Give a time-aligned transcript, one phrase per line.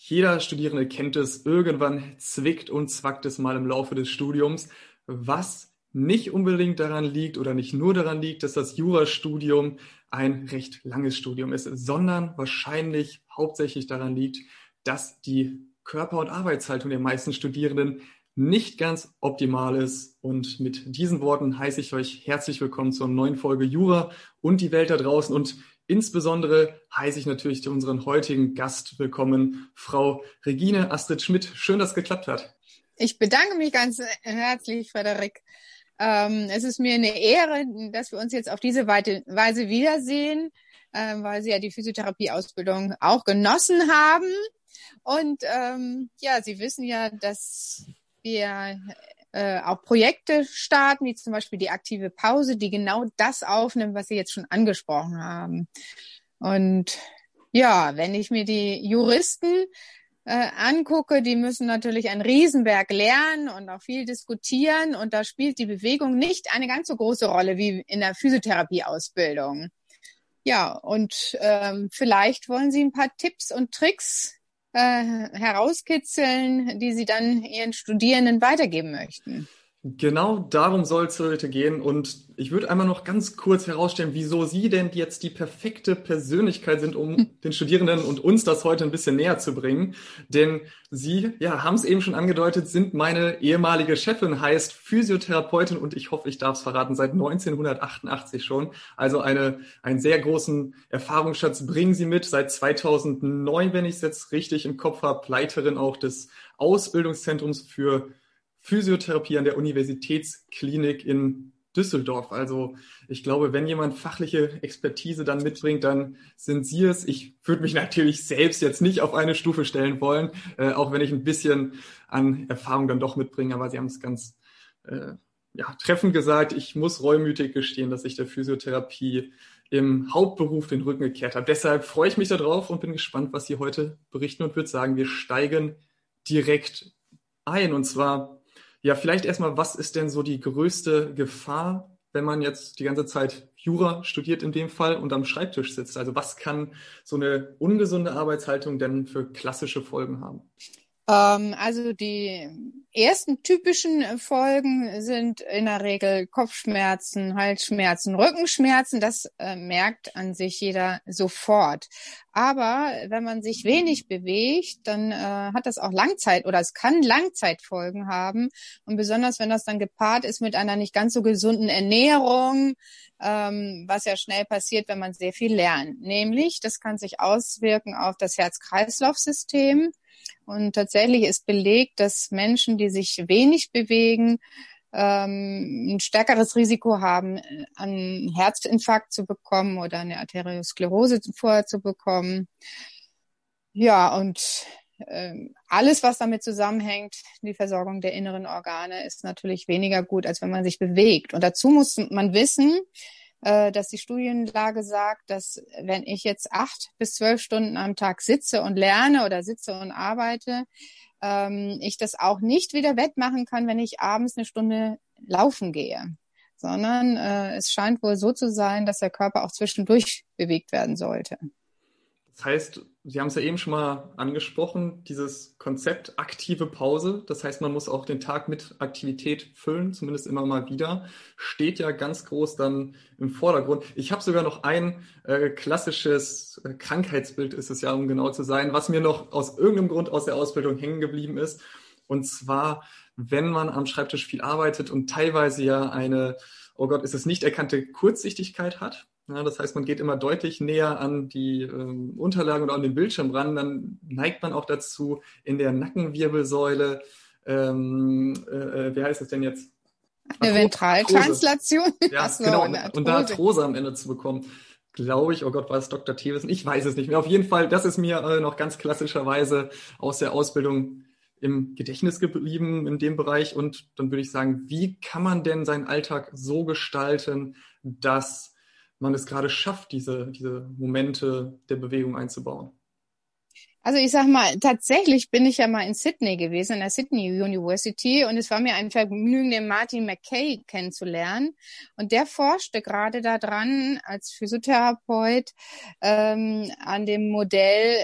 [0.00, 4.68] Jeder Studierende kennt es, irgendwann zwickt und zwackt es mal im Laufe des Studiums,
[5.06, 9.78] was nicht unbedingt daran liegt oder nicht nur daran liegt, dass das Jurastudium
[10.10, 14.38] ein recht langes Studium ist, sondern wahrscheinlich hauptsächlich daran liegt,
[14.84, 18.02] dass die Körper- und Arbeitshaltung der meisten Studierenden
[18.36, 20.16] nicht ganz optimal ist.
[20.20, 24.70] Und mit diesen Worten heiße ich euch herzlich willkommen zur neuen Folge Jura und die
[24.70, 25.34] Welt da draußen.
[25.34, 25.56] Und
[25.88, 31.50] insbesondere heiße ich natürlich unseren heutigen Gast willkommen, Frau Regine Astrid Schmidt.
[31.54, 32.54] Schön, dass es geklappt hat.
[32.96, 35.42] Ich bedanke mich ganz herzlich, Frederik.
[35.98, 40.52] Ähm, es ist mir eine Ehre, dass wir uns jetzt auf diese Weise wiedersehen,
[40.92, 44.32] äh, weil Sie ja die Physiotherapieausbildung auch genossen haben.
[45.02, 47.86] Und ähm, ja, Sie wissen ja, dass
[48.22, 48.78] wir
[49.38, 54.08] äh, auch Projekte starten, wie zum Beispiel die aktive Pause, die genau das aufnimmt, was
[54.08, 55.68] Sie jetzt schon angesprochen haben.
[56.40, 56.98] Und
[57.52, 59.66] ja, wenn ich mir die Juristen
[60.24, 64.96] äh, angucke, die müssen natürlich ein Riesenwerk lernen und auch viel diskutieren.
[64.96, 69.68] Und da spielt die Bewegung nicht eine ganz so große Rolle wie in der Physiotherapieausbildung.
[70.42, 74.37] Ja, und ähm, vielleicht wollen Sie ein paar Tipps und Tricks
[74.72, 79.48] äh, herauskitzeln, die Sie dann Ihren Studierenden weitergeben möchten?
[79.96, 81.80] Genau darum soll es heute gehen.
[81.80, 86.80] Und ich würde einmal noch ganz kurz herausstellen, wieso Sie denn jetzt die perfekte Persönlichkeit
[86.80, 89.94] sind, um den Studierenden und uns das heute ein bisschen näher zu bringen.
[90.28, 95.94] Denn Sie, ja, haben es eben schon angedeutet, sind meine ehemalige Chefin, heißt Physiotherapeutin und
[95.94, 98.72] ich hoffe, ich darf es verraten, seit 1988 schon.
[98.96, 102.24] Also eine, einen sehr großen Erfahrungsschatz bringen Sie mit.
[102.24, 108.08] Seit 2009, wenn ich es jetzt richtig im Kopf habe, Leiterin auch des Ausbildungszentrums für
[108.68, 112.32] Physiotherapie an der Universitätsklinik in Düsseldorf.
[112.32, 112.76] Also
[113.08, 117.08] ich glaube, wenn jemand fachliche Expertise dann mitbringt, dann sind Sie es.
[117.08, 121.00] Ich würde mich natürlich selbst jetzt nicht auf eine Stufe stellen wollen, äh, auch wenn
[121.00, 123.54] ich ein bisschen an Erfahrung dann doch mitbringe.
[123.54, 124.36] Aber Sie haben es ganz
[124.82, 125.14] äh,
[125.54, 126.52] ja, treffend gesagt.
[126.52, 129.32] Ich muss reumütig gestehen, dass ich der Physiotherapie
[129.70, 131.46] im Hauptberuf den Rücken gekehrt habe.
[131.46, 134.96] Deshalb freue ich mich darauf und bin gespannt, was Sie heute berichten und würde sagen,
[134.96, 135.74] wir steigen
[136.28, 136.92] direkt
[137.46, 137.72] ein.
[137.72, 138.37] Und zwar
[138.82, 143.06] ja, vielleicht erstmal, was ist denn so die größte Gefahr, wenn man jetzt die ganze
[143.06, 145.96] Zeit Jura studiert in dem Fall und am Schreibtisch sitzt?
[145.96, 146.74] Also was kann
[147.04, 150.42] so eine ungesunde Arbeitshaltung denn für klassische Folgen haben?
[151.08, 152.48] Ähm, also die
[152.92, 159.00] ersten typischen Folgen sind in der Regel Kopfschmerzen, Halsschmerzen, Rückenschmerzen.
[159.00, 161.86] Das äh, merkt an sich jeder sofort.
[162.32, 167.02] Aber wenn man sich wenig bewegt, dann äh, hat das auch Langzeit oder es kann
[167.02, 168.50] Langzeitfolgen haben.
[168.84, 172.74] Und besonders wenn das dann gepaart ist mit einer nicht ganz so gesunden Ernährung,
[173.20, 176.00] ähm, was ja schnell passiert, wenn man sehr viel lernt.
[176.00, 179.90] Nämlich, das kann sich auswirken auf das Herz-Kreislauf-System
[180.48, 184.38] und tatsächlich ist belegt, dass Menschen, die sich wenig bewegen,
[184.94, 187.38] ähm, ein stärkeres Risiko haben,
[187.76, 192.48] einen Herzinfarkt zu bekommen oder eine Arteriosklerose vorher zu bekommen.
[193.74, 194.64] Ja, und
[195.06, 195.34] äh,
[195.68, 200.50] alles, was damit zusammenhängt, die Versorgung der inneren Organe, ist natürlich weniger gut, als wenn
[200.50, 201.34] man sich bewegt.
[201.34, 202.80] Und dazu muss man wissen,
[203.42, 208.20] äh, dass die Studienlage sagt, dass wenn ich jetzt acht bis zwölf Stunden am Tag
[208.20, 210.64] sitze und lerne oder sitze und arbeite,
[211.22, 216.16] ähm, ich das auch nicht wieder wettmachen kann, wenn ich abends eine Stunde laufen gehe,
[216.56, 220.96] sondern äh, es scheint wohl so zu sein, dass der Körper auch zwischendurch bewegt werden
[220.96, 221.38] sollte.
[222.36, 227.24] Das heißt, Sie haben es ja eben schon mal angesprochen, dieses Konzept aktive Pause.
[227.26, 231.08] Das heißt, man muss auch den Tag mit Aktivität füllen, zumindest immer mal wieder.
[231.38, 233.82] Steht ja ganz groß dann im Vordergrund.
[233.94, 238.42] Ich habe sogar noch ein äh, klassisches äh, Krankheitsbild, ist es ja, um genau zu
[238.42, 241.62] sein, was mir noch aus irgendeinem Grund aus der Ausbildung hängen geblieben ist.
[242.08, 242.84] Und zwar,
[243.16, 246.36] wenn man am Schreibtisch viel arbeitet und teilweise ja eine,
[246.74, 250.60] oh Gott, ist es nicht erkannte Kurzsichtigkeit hat ja, das heißt, man geht immer deutlich
[250.60, 253.54] näher an die ähm, Unterlagen oder an den Bildschirm ran.
[253.54, 257.02] Dann neigt man auch dazu, in der Nackenwirbelsäule,
[257.46, 259.70] ähm, äh, äh wie heißt es denn jetzt?
[260.40, 261.92] Eine Ventraltranslation.
[262.10, 262.64] Ja, genau.
[262.64, 264.46] Und, und da Arthrose am Ende zu bekommen.
[264.92, 266.16] Glaube ich, oh Gott, war es Dr.
[266.16, 266.48] Thewissen?
[266.48, 267.18] Ich weiß es nicht mehr.
[267.18, 271.04] Auf jeden Fall, das ist mir äh, noch ganz klassischerweise aus der Ausbildung
[271.40, 273.54] im Gedächtnis geblieben in dem Bereich.
[273.54, 278.54] Und dann würde ich sagen, wie kann man denn seinen Alltag so gestalten, dass
[279.00, 282.72] man es gerade schafft, diese, diese Momente der Bewegung einzubauen?
[283.82, 287.40] Also ich sag mal, tatsächlich bin ich ja mal in Sydney gewesen, in der Sydney
[287.40, 291.54] University, und es war mir ein Vergnügen, den Martin McKay kennenzulernen.
[291.96, 295.52] Und der forschte gerade daran als Physiotherapeut
[296.02, 297.96] ähm, an dem Modell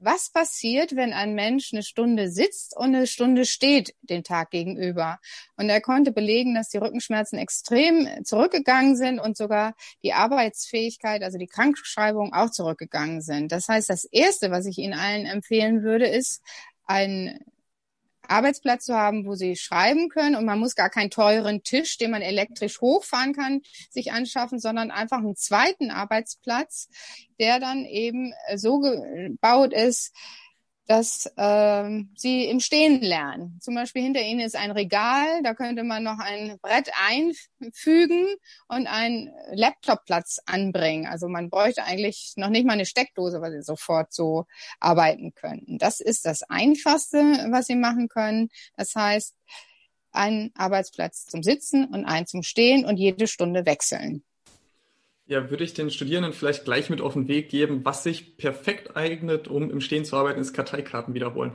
[0.00, 5.20] was passiert, wenn ein Mensch eine Stunde sitzt und eine Stunde steht den Tag gegenüber.
[5.56, 11.38] Und er konnte belegen, dass die Rückenschmerzen extrem zurückgegangen sind und sogar die Arbeitsfähigkeit, also
[11.38, 13.52] die Krankschreibung auch zurückgegangen sind.
[13.52, 16.42] Das heißt, das Erste, was ich Ihnen allen empfehlen würde, ist,
[16.86, 17.38] ein
[18.28, 20.36] Arbeitsplatz zu haben, wo sie schreiben können.
[20.36, 24.90] Und man muss gar keinen teuren Tisch, den man elektrisch hochfahren kann, sich anschaffen, sondern
[24.90, 26.88] einfach einen zweiten Arbeitsplatz,
[27.38, 30.12] der dann eben so gebaut ist,
[30.90, 33.60] dass äh, sie im Stehen lernen.
[33.60, 38.26] Zum Beispiel hinter ihnen ist ein Regal, da könnte man noch ein Brett einfügen
[38.66, 41.06] und einen Laptopplatz anbringen.
[41.06, 44.46] Also man bräuchte eigentlich noch nicht mal eine Steckdose, weil sie sofort so
[44.80, 45.78] arbeiten könnten.
[45.78, 47.18] Das ist das Einfachste,
[47.52, 48.48] was sie machen können.
[48.76, 49.36] Das heißt,
[50.10, 54.24] einen Arbeitsplatz zum Sitzen und einen zum Stehen und jede Stunde wechseln.
[55.30, 58.96] Ja, würde ich den Studierenden vielleicht gleich mit auf den Weg geben, was sich perfekt
[58.96, 61.52] eignet, um im Stehen zu arbeiten, ist Karteikarten wiederholen.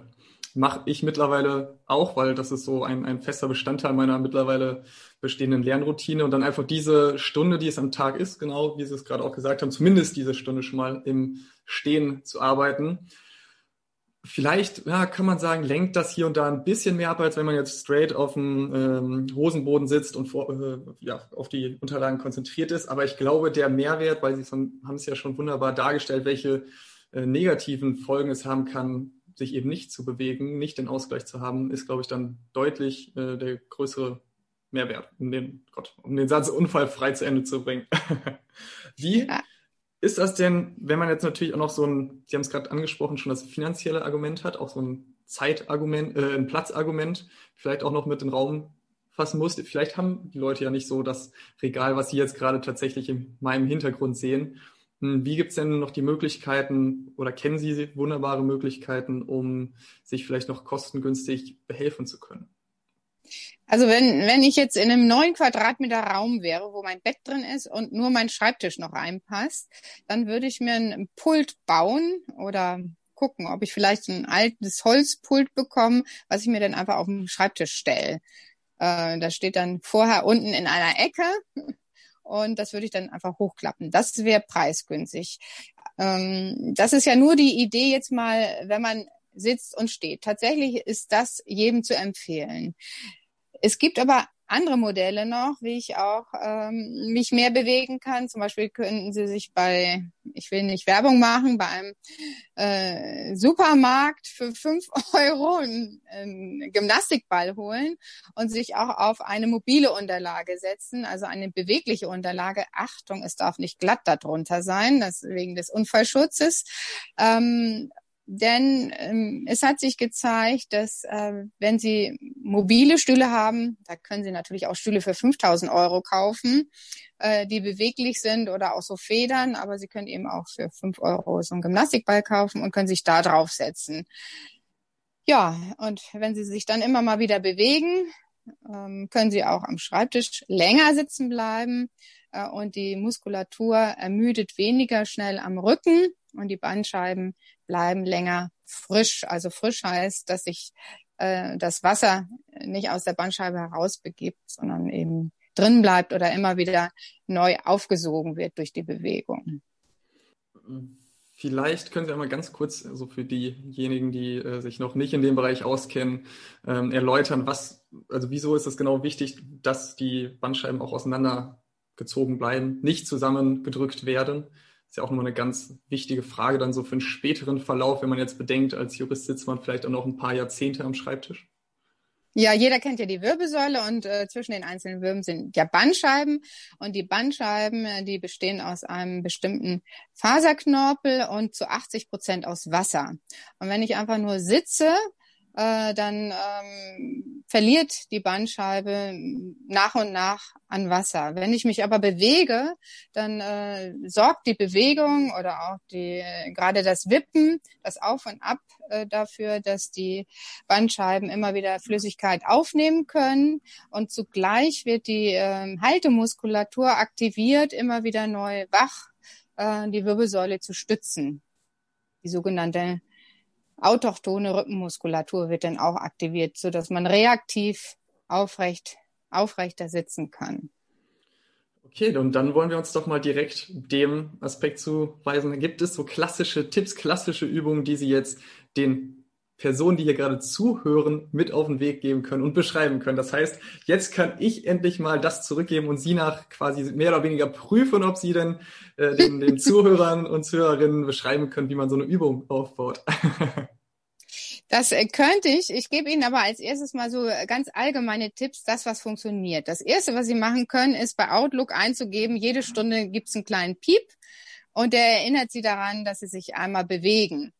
[0.54, 4.86] Mache ich mittlerweile auch, weil das ist so ein, ein fester Bestandteil meiner mittlerweile
[5.19, 8.95] bestehenden Lernroutine und dann einfach diese Stunde, die es am Tag ist, genau wie Sie
[8.95, 13.00] es gerade auch gesagt haben, zumindest diese Stunde schon mal im Stehen zu arbeiten
[14.25, 17.38] Vielleicht ja, kann man sagen, lenkt das hier und da ein bisschen mehr ab, als
[17.38, 21.77] wenn man jetzt straight auf dem ähm, Hosenboden sitzt und vor, äh, ja, auf die
[21.80, 22.88] Unterlagen konzentriert ist.
[22.88, 26.66] Aber ich glaube, der Mehrwert, weil Sie haben es ja schon wunderbar dargestellt, welche
[27.13, 31.42] äh, negativen Folgen es haben kann, sich eben nicht zu bewegen, nicht den Ausgleich zu
[31.42, 34.22] haben, ist, glaube ich, dann deutlich äh, der größere
[34.72, 37.88] Mehrwert, um den, Gott, um den Satz unfallfrei zu Ende zu bringen.
[38.98, 39.42] Wie ja.
[40.02, 42.72] Ist das denn, wenn man jetzt natürlich auch noch so ein, Sie haben es gerade
[42.72, 47.92] angesprochen, schon das finanzielle Argument hat, auch so ein Zeitargument, äh, ein Platzargument, vielleicht auch
[47.92, 48.74] noch mit den Raum
[49.12, 49.56] fassen muss.
[49.56, 51.32] Vielleicht haben die Leute ja nicht so das
[51.62, 54.60] Regal, was Sie jetzt gerade tatsächlich in meinem Hintergrund sehen.
[55.02, 60.26] Hm, wie gibt es denn noch die Möglichkeiten oder kennen Sie wunderbare Möglichkeiten, um sich
[60.26, 62.55] vielleicht noch kostengünstig behelfen zu können?
[63.68, 67.44] Also wenn, wenn ich jetzt in einem neun Quadratmeter Raum wäre, wo mein Bett drin
[67.44, 69.69] ist und nur mein Schreibtisch noch reinpasst,
[70.07, 72.80] dann würde ich mir ein Pult bauen oder
[73.16, 77.27] gucken, ob ich vielleicht ein altes Holzpult bekomme, was ich mir dann einfach auf den
[77.27, 78.19] Schreibtisch stelle.
[78.80, 81.24] Äh, das steht dann vorher unten in einer Ecke
[82.22, 83.92] und das würde ich dann einfach hochklappen.
[83.92, 85.39] Das wäre preisgünstig.
[85.98, 90.22] Ähm, das ist ja nur die Idee jetzt mal, wenn man sitzt und steht.
[90.22, 92.76] Tatsächlich ist das jedem zu empfehlen.
[93.62, 98.30] Es gibt aber andere Modelle noch, wie ich auch ähm, mich mehr bewegen kann.
[98.30, 100.04] Zum Beispiel könnten Sie sich bei,
[100.34, 101.94] ich will nicht Werbung machen, bei einem
[102.56, 107.96] äh, Supermarkt für fünf Euro einen, einen Gymnastikball holen
[108.36, 112.66] und sich auch auf eine mobile Unterlage setzen, also eine bewegliche Unterlage.
[112.72, 116.66] Achtung, es darf nicht glatt darunter sein, das wegen des Unfallschutzes.
[117.18, 117.90] Ähm,
[118.27, 124.24] denn ähm, es hat sich gezeigt, dass äh, wenn Sie mobile Stühle haben, da können
[124.24, 126.72] Sie natürlich auch Stühle für 5000 Euro kaufen,
[127.19, 131.00] äh, die beweglich sind oder auch so Federn, aber Sie können eben auch für 5
[131.00, 134.07] Euro so einen Gymnastikball kaufen und können sich da draufsetzen.
[135.27, 138.12] Ja, und wenn Sie sich dann immer mal wieder bewegen,
[138.68, 141.89] ähm, können Sie auch am Schreibtisch länger sitzen bleiben
[142.31, 146.07] äh, und die Muskulatur ermüdet weniger schnell am Rücken
[146.38, 147.36] und die Bandscheiben
[147.68, 149.24] bleiben länger frisch.
[149.27, 150.72] Also frisch heißt, dass sich
[151.18, 152.27] äh, das Wasser
[152.63, 156.92] nicht aus der Bandscheibe herausbegibt, sondern eben drin bleibt oder immer wieder
[157.27, 159.62] neu aufgesogen wird durch die Bewegung.
[161.38, 165.13] Vielleicht können Sie einmal ganz kurz, so also für diejenigen, die äh, sich noch nicht
[165.13, 166.25] in dem Bereich auskennen,
[166.65, 172.80] ähm, erläutern, was, also wieso ist es genau wichtig, dass die Bandscheiben auch auseinandergezogen bleiben,
[172.82, 174.48] nicht zusammengedrückt werden
[174.96, 178.08] ist ja auch nochmal eine ganz wichtige Frage dann so für einen späteren Verlauf, wenn
[178.08, 181.50] man jetzt bedenkt, als Jurist sitzt man vielleicht auch noch ein paar Jahrzehnte am Schreibtisch.
[182.34, 186.40] Ja, jeder kennt ja die Wirbelsäule und äh, zwischen den einzelnen Wirbeln sind ja Bandscheiben
[186.80, 189.84] und die Bandscheiben, äh, die bestehen aus einem bestimmten
[190.14, 193.16] Faserknorpel und zu 80 Prozent aus Wasser.
[193.60, 194.96] Und wenn ich einfach nur sitze,
[195.56, 199.18] äh, dann ähm, verliert die Bandscheibe
[199.68, 201.36] nach und nach an Wasser.
[201.36, 202.74] Wenn ich mich aber bewege,
[203.14, 208.60] dann äh, sorgt die Bewegung oder auch die gerade das Wippen, das Auf und Ab
[208.90, 210.28] äh, dafür, dass die
[210.68, 218.28] Bandscheiben immer wieder Flüssigkeit aufnehmen können und zugleich wird die äh, Haltemuskulatur aktiviert, immer wieder
[218.28, 219.10] neu wach,
[219.56, 221.42] äh, die Wirbelsäule zu stützen.
[222.24, 223.02] Die sogenannte
[223.77, 227.96] autochtone Rückenmuskulatur wird dann auch aktiviert, so dass man reaktiv
[228.27, 228.98] aufrecht,
[229.29, 230.70] aufrechter sitzen kann.
[231.84, 235.60] Okay, und dann wollen wir uns doch mal direkt dem Aspekt zuweisen.
[235.60, 238.39] Gibt es so klassische Tipps, klassische Übungen, die Sie jetzt
[238.75, 239.25] den
[239.58, 243.16] Personen, die hier gerade zuhören, mit auf den Weg geben können und beschreiben können.
[243.16, 247.24] Das heißt, jetzt kann ich endlich mal das zurückgeben und Sie nach quasi mehr oder
[247.24, 248.60] weniger prüfen, ob Sie denn
[248.98, 253.02] äh, den, den Zuhörern und Zuhörerinnen beschreiben können, wie man so eine Übung aufbaut.
[254.68, 255.70] Das äh, könnte ich.
[255.70, 259.68] Ich gebe Ihnen aber als erstes mal so äh, ganz allgemeine Tipps, das, was funktioniert.
[259.68, 263.46] Das erste, was Sie machen können, ist bei Outlook einzugeben, jede Stunde gibt es einen
[263.46, 264.02] kleinen Piep
[264.74, 267.54] und der erinnert Sie daran, dass Sie sich einmal bewegen.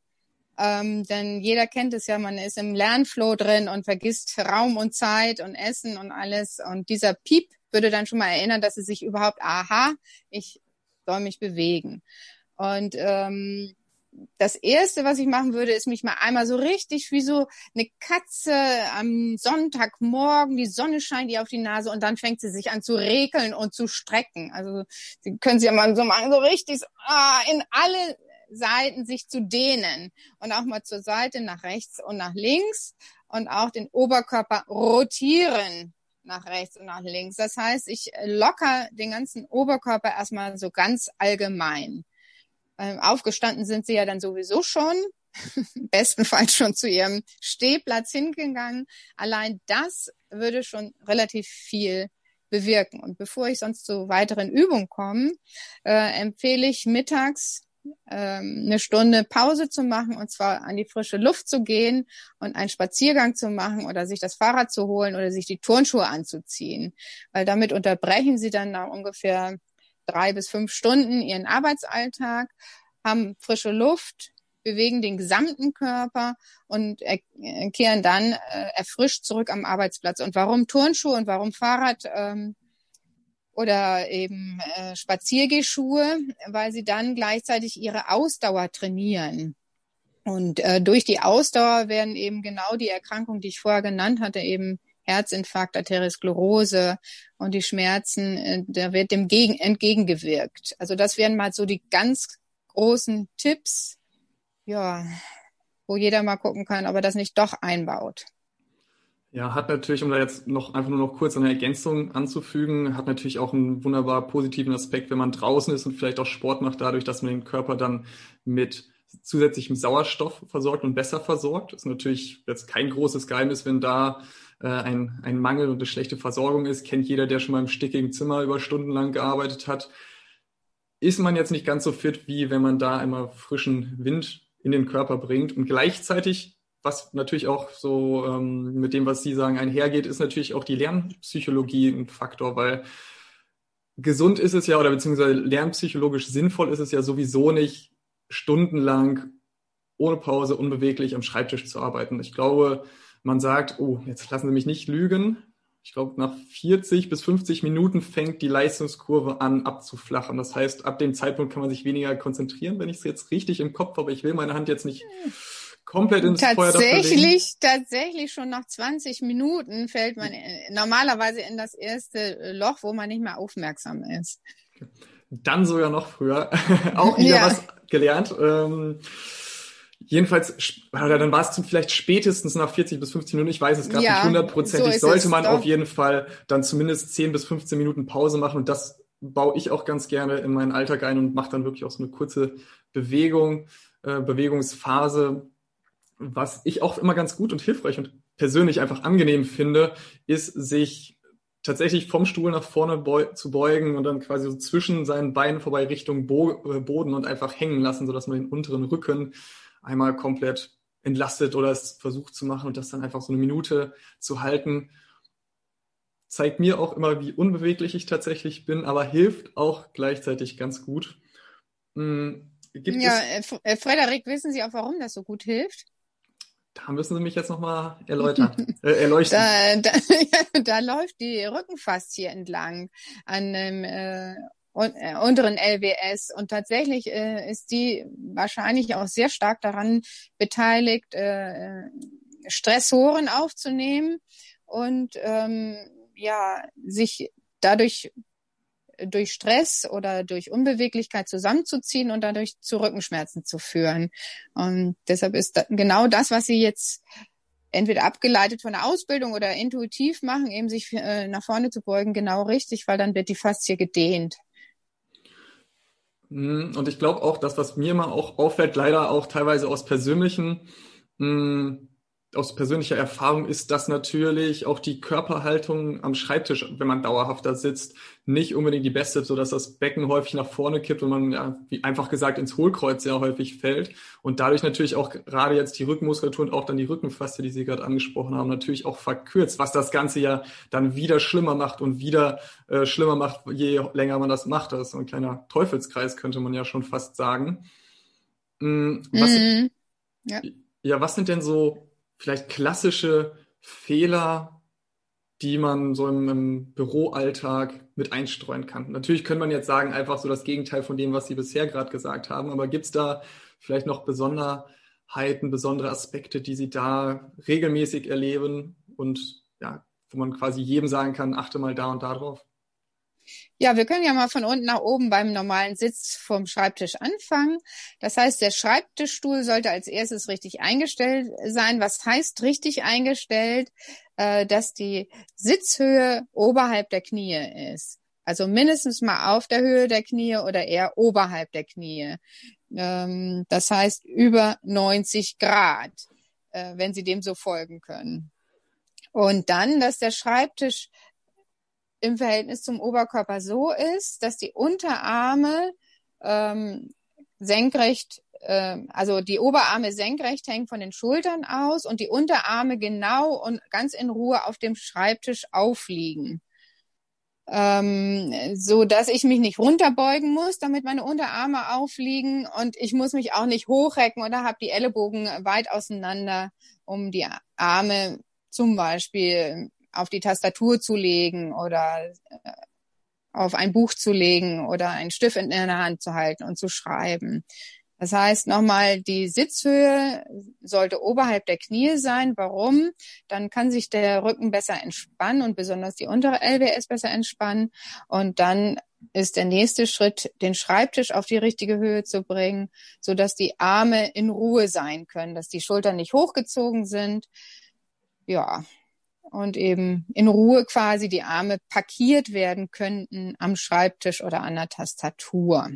[0.58, 4.96] Ähm, denn jeder kennt es ja, man ist im Lernflow drin und vergisst Raum und
[4.96, 6.60] Zeit und Essen und alles.
[6.66, 9.94] Und dieser Piep würde dann schon mal erinnern, dass sie sich überhaupt, aha,
[10.30, 10.62] ich
[11.06, 12.02] soll mich bewegen.
[12.56, 13.76] Und ähm,
[14.38, 17.88] das erste, was ich machen würde, ist mich mal einmal so richtig wie so eine
[18.00, 18.54] Katze
[18.98, 22.82] am Sonntagmorgen, die Sonne scheint ihr auf die Nase und dann fängt sie sich an
[22.82, 24.52] zu rekeln und zu strecken.
[24.54, 24.84] Also
[25.20, 28.18] sie können sie ja mal so machen, so richtig so, ah, in alle
[28.50, 32.96] Seiten sich zu dehnen und auch mal zur Seite nach rechts und nach links
[33.28, 37.36] und auch den Oberkörper rotieren nach rechts und nach links.
[37.36, 42.04] Das heißt, ich locker den ganzen Oberkörper erstmal so ganz allgemein.
[42.78, 44.96] Ähm, aufgestanden sind sie ja dann sowieso schon,
[45.92, 48.88] bestenfalls schon zu ihrem Stehplatz hingegangen.
[49.16, 52.10] Allein das würde schon relativ viel
[52.50, 53.02] bewirken.
[53.02, 55.32] Und bevor ich sonst zu weiteren Übungen komme,
[55.84, 57.62] äh, empfehle ich mittags
[58.06, 62.08] eine Stunde Pause zu machen und zwar an die frische Luft zu gehen
[62.40, 66.08] und einen Spaziergang zu machen oder sich das Fahrrad zu holen oder sich die Turnschuhe
[66.08, 66.94] anzuziehen.
[67.32, 69.58] Weil damit unterbrechen sie dann nach ungefähr
[70.06, 72.50] drei bis fünf Stunden ihren Arbeitsalltag,
[73.04, 74.32] haben frische Luft,
[74.64, 76.36] bewegen den gesamten Körper
[76.68, 77.02] und
[77.74, 80.20] kehren dann äh, erfrischt zurück am Arbeitsplatz.
[80.22, 82.04] Und warum Turnschuhe und warum Fahrrad?
[82.14, 82.56] Ähm,
[83.56, 89.56] oder eben äh, Spaziergehschuhe, weil sie dann gleichzeitig ihre Ausdauer trainieren.
[90.26, 94.40] Und äh, durch die Ausdauer werden eben genau die Erkrankungen, die ich vorher genannt hatte,
[94.40, 96.98] eben Herzinfarkt, Arteriosklerose
[97.38, 100.76] und die Schmerzen, äh, da wird dem gegen, entgegengewirkt.
[100.80, 103.98] Also das wären mal so die ganz großen Tipps,
[104.66, 105.06] ja,
[105.88, 108.26] wo jeder mal gucken kann, ob er das nicht doch einbaut.
[109.36, 113.06] Ja, hat natürlich, um da jetzt noch einfach nur noch kurz eine Ergänzung anzufügen, hat
[113.06, 116.80] natürlich auch einen wunderbar positiven Aspekt, wenn man draußen ist und vielleicht auch Sport macht,
[116.80, 118.06] dadurch, dass man den Körper dann
[118.46, 118.88] mit
[119.24, 121.74] zusätzlichem Sauerstoff versorgt und besser versorgt.
[121.74, 124.22] Das ist natürlich jetzt kein großes Geheimnis, wenn da
[124.62, 126.86] äh, ein, ein Mangel und eine schlechte Versorgung ist.
[126.86, 129.90] Kennt jeder, der schon mal im stickigen Zimmer über Stunden lang gearbeitet hat.
[131.02, 134.72] Ist man jetzt nicht ganz so fit, wie wenn man da immer frischen Wind in
[134.72, 135.58] den Körper bringt.
[135.58, 136.55] Und gleichzeitig
[136.86, 140.76] was natürlich auch so ähm, mit dem, was Sie sagen, einhergeht, ist natürlich auch die
[140.76, 142.84] Lernpsychologie ein Faktor, weil
[143.98, 147.92] gesund ist es ja oder beziehungsweise lernpsychologisch sinnvoll ist es ja sowieso nicht,
[148.30, 149.32] stundenlang
[149.98, 152.20] ohne Pause unbeweglich am Schreibtisch zu arbeiten.
[152.20, 152.84] Ich glaube,
[153.24, 155.38] man sagt, oh, jetzt lassen Sie mich nicht lügen.
[155.84, 160.38] Ich glaube, nach 40 bis 50 Minuten fängt die Leistungskurve an abzuflachen.
[160.38, 163.60] Das heißt, ab dem Zeitpunkt kann man sich weniger konzentrieren, wenn ich es jetzt richtig
[163.60, 164.12] im Kopf habe.
[164.12, 165.04] Ich will meine Hand jetzt nicht
[165.86, 170.32] komplett ins tatsächlich, Tatsächlich schon nach 20 Minuten fällt man
[170.72, 174.42] normalerweise in das erste Loch, wo man nicht mehr aufmerksam ist.
[175.30, 176.50] Dann sogar noch früher.
[176.96, 177.46] Auch wieder ja.
[177.48, 178.34] was gelernt.
[178.40, 179.00] Ähm,
[180.00, 180.56] jedenfalls,
[180.92, 184.04] oder dann war es vielleicht spätestens nach 40 bis 15 Minuten, ich weiß es gerade
[184.04, 188.06] ja, nicht hundertprozentig, so sollte man auf jeden Fall dann zumindest 10 bis 15 Minuten
[188.06, 191.50] Pause machen und das baue ich auch ganz gerne in meinen Alltag ein und mache
[191.50, 192.56] dann wirklich auch so eine kurze
[192.94, 193.68] Bewegung,
[194.04, 195.48] äh, Bewegungsphase,
[196.34, 199.94] was ich auch immer ganz gut und hilfreich und persönlich einfach angenehm finde,
[200.26, 201.18] ist, sich
[201.66, 205.60] tatsächlich vom Stuhl nach vorne beu zu beugen und dann quasi so zwischen seinen Beinen
[205.60, 209.34] vorbei Richtung Bo äh, Boden und einfach hängen lassen, sodass man den unteren Rücken
[209.82, 213.94] einmal komplett entlastet oder es versucht zu machen und das dann einfach so eine Minute
[214.20, 214.92] zu halten.
[216.28, 221.20] Zeigt mir auch immer, wie unbeweglich ich tatsächlich bin, aber hilft auch gleichzeitig ganz gut.
[221.96, 223.20] Hm, gibt ja,
[223.64, 225.86] äh, Frederik, wissen Sie auch, warum das so gut hilft?
[226.76, 229.40] Da müssen Sie mich jetzt nochmal erläutern, äh, erleuchten.
[229.82, 232.90] Da, da, da läuft die Rückenfaszie entlang
[233.26, 239.62] an dem äh, äh unteren LWS und tatsächlich äh, ist die wahrscheinlich auch sehr stark
[239.62, 240.02] daran
[240.38, 241.84] beteiligt, äh,
[242.48, 244.20] Stressoren aufzunehmen
[244.66, 245.78] und ähm,
[246.16, 248.12] ja sich dadurch
[249.00, 254.10] durch Stress oder durch Unbeweglichkeit zusammenzuziehen und dadurch zu Rückenschmerzen zu führen.
[254.54, 257.04] Und deshalb ist genau das, was Sie jetzt
[257.72, 262.14] entweder abgeleitet von der Ausbildung oder intuitiv machen, eben sich äh, nach vorne zu beugen,
[262.14, 264.38] genau richtig, weil dann wird die Faszie gedehnt.
[266.30, 269.86] Hm, und ich glaube auch, dass was mir mal auch auffällt, leider auch teilweise aus
[269.86, 270.68] persönlichen
[271.18, 271.90] mh, hm,
[272.36, 277.56] aus persönlicher Erfahrung ist das natürlich auch die Körperhaltung am Schreibtisch, wenn man dauerhaft da
[277.56, 281.32] sitzt, nicht unbedingt die beste, so dass das Becken häufig nach vorne kippt und man
[281.32, 285.78] ja, wie einfach gesagt ins Hohlkreuz sehr häufig fällt und dadurch natürlich auch gerade jetzt
[285.78, 289.60] die Rückenmuskulatur und auch dann die Rückenfaste, die Sie gerade angesprochen haben, natürlich auch verkürzt,
[289.60, 294.18] was das Ganze ja dann wieder schlimmer macht und wieder äh, schlimmer macht, je länger
[294.20, 294.72] man das macht.
[294.72, 297.66] Das ist so ein kleiner Teufelskreis, könnte man ja schon fast sagen.
[298.60, 299.68] Mm, was, mm,
[300.26, 300.42] ja.
[300.84, 301.85] ja, was sind denn so
[302.18, 304.62] vielleicht klassische Fehler,
[305.42, 308.92] die man so im, im, Büroalltag mit einstreuen kann.
[308.92, 311.92] Natürlich könnte man jetzt sagen, einfach so das Gegenteil von dem, was Sie bisher gerade
[311.92, 313.22] gesagt haben, aber gibt es da
[313.60, 320.62] vielleicht noch Besonderheiten, besondere Aspekte, die Sie da regelmäßig erleben und ja, wo man quasi
[320.62, 322.46] jedem sagen kann, achte mal da und da drauf?
[323.58, 327.58] Ja, wir können ja mal von unten nach oben beim normalen Sitz vom Schreibtisch anfangen.
[328.00, 331.80] Das heißt, der Schreibtischstuhl sollte als erstes richtig eingestellt sein.
[331.80, 333.72] Was heißt richtig eingestellt?
[334.18, 338.00] Äh, dass die Sitzhöhe oberhalb der Knie ist.
[338.24, 342.16] Also mindestens mal auf der Höhe der Knie oder eher oberhalb der Knie.
[342.76, 345.92] Ähm, das heißt über 90 Grad,
[346.52, 348.32] äh, wenn Sie dem so folgen können.
[349.12, 350.90] Und dann, dass der Schreibtisch
[352.06, 355.74] im Verhältnis zum Oberkörper so ist, dass die Unterarme
[356.22, 356.94] ähm,
[357.40, 363.36] senkrecht, äh, also die Oberarme senkrecht hängen von den Schultern aus und die Unterarme genau
[363.36, 366.42] und ganz in Ruhe auf dem Schreibtisch aufliegen.
[367.48, 373.14] Ähm, so dass ich mich nicht runterbeugen muss, damit meine Unterarme aufliegen und ich muss
[373.14, 376.50] mich auch nicht hochrecken oder habe die Ellenbogen weit auseinander,
[376.86, 378.20] um die Arme
[378.50, 382.52] zum Beispiel auf die Tastatur zu legen oder äh,
[383.34, 386.70] auf ein Buch zu legen oder einen Stift in der Hand zu halten und zu
[386.70, 387.44] schreiben.
[387.98, 390.26] Das heißt nochmal, die Sitzhöhe
[390.62, 392.34] sollte oberhalb der Knie sein.
[392.36, 392.92] Warum?
[393.30, 397.72] Dann kann sich der Rücken besser entspannen und besonders die untere LWS besser entspannen.
[398.10, 398.78] Und dann
[399.14, 403.54] ist der nächste Schritt, den Schreibtisch auf die richtige Höhe zu bringen, so dass die
[403.60, 407.28] Arme in Ruhe sein können, dass die Schultern nicht hochgezogen sind.
[408.26, 408.66] Ja,
[409.32, 414.70] und eben in Ruhe quasi die Arme parkiert werden könnten am Schreibtisch oder an der
[414.70, 415.70] Tastatur.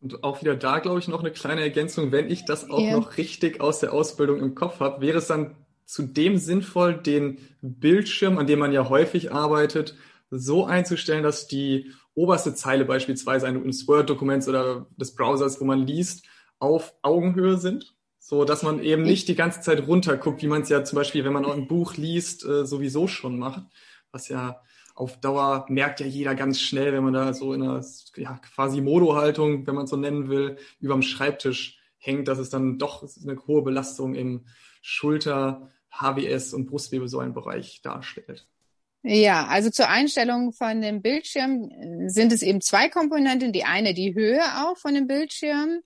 [0.00, 2.10] Und auch wieder da, glaube ich, noch eine kleine Ergänzung.
[2.10, 2.92] Wenn ich das auch ja.
[2.92, 8.38] noch richtig aus der Ausbildung im Kopf habe, wäre es dann zudem sinnvoll, den Bildschirm,
[8.38, 9.96] an dem man ja häufig arbeitet,
[10.30, 16.24] so einzustellen, dass die oberste Zeile beispielsweise eines Word-Dokuments oder des Browsers, wo man liest,
[16.58, 17.94] auf Augenhöhe sind?
[18.30, 21.24] So, dass man eben nicht die ganze Zeit runterguckt, wie man es ja zum Beispiel,
[21.24, 23.64] wenn man auch ein Buch liest, äh, sowieso schon macht.
[24.12, 24.62] Was ja
[24.94, 28.82] auf Dauer merkt ja jeder ganz schnell, wenn man da so in einer ja, quasi
[28.82, 33.36] Modo-Haltung, wenn man es so nennen will, überm Schreibtisch hängt, dass es dann doch eine
[33.48, 34.46] hohe Belastung im
[34.80, 38.46] Schulter, HBS und Brustwirbelsäulenbereich darstellt.
[39.02, 41.68] Ja, also zur Einstellung von dem Bildschirm
[42.06, 43.52] sind es eben zwei Komponenten.
[43.52, 45.80] Die eine die Höhe auch von dem Bildschirm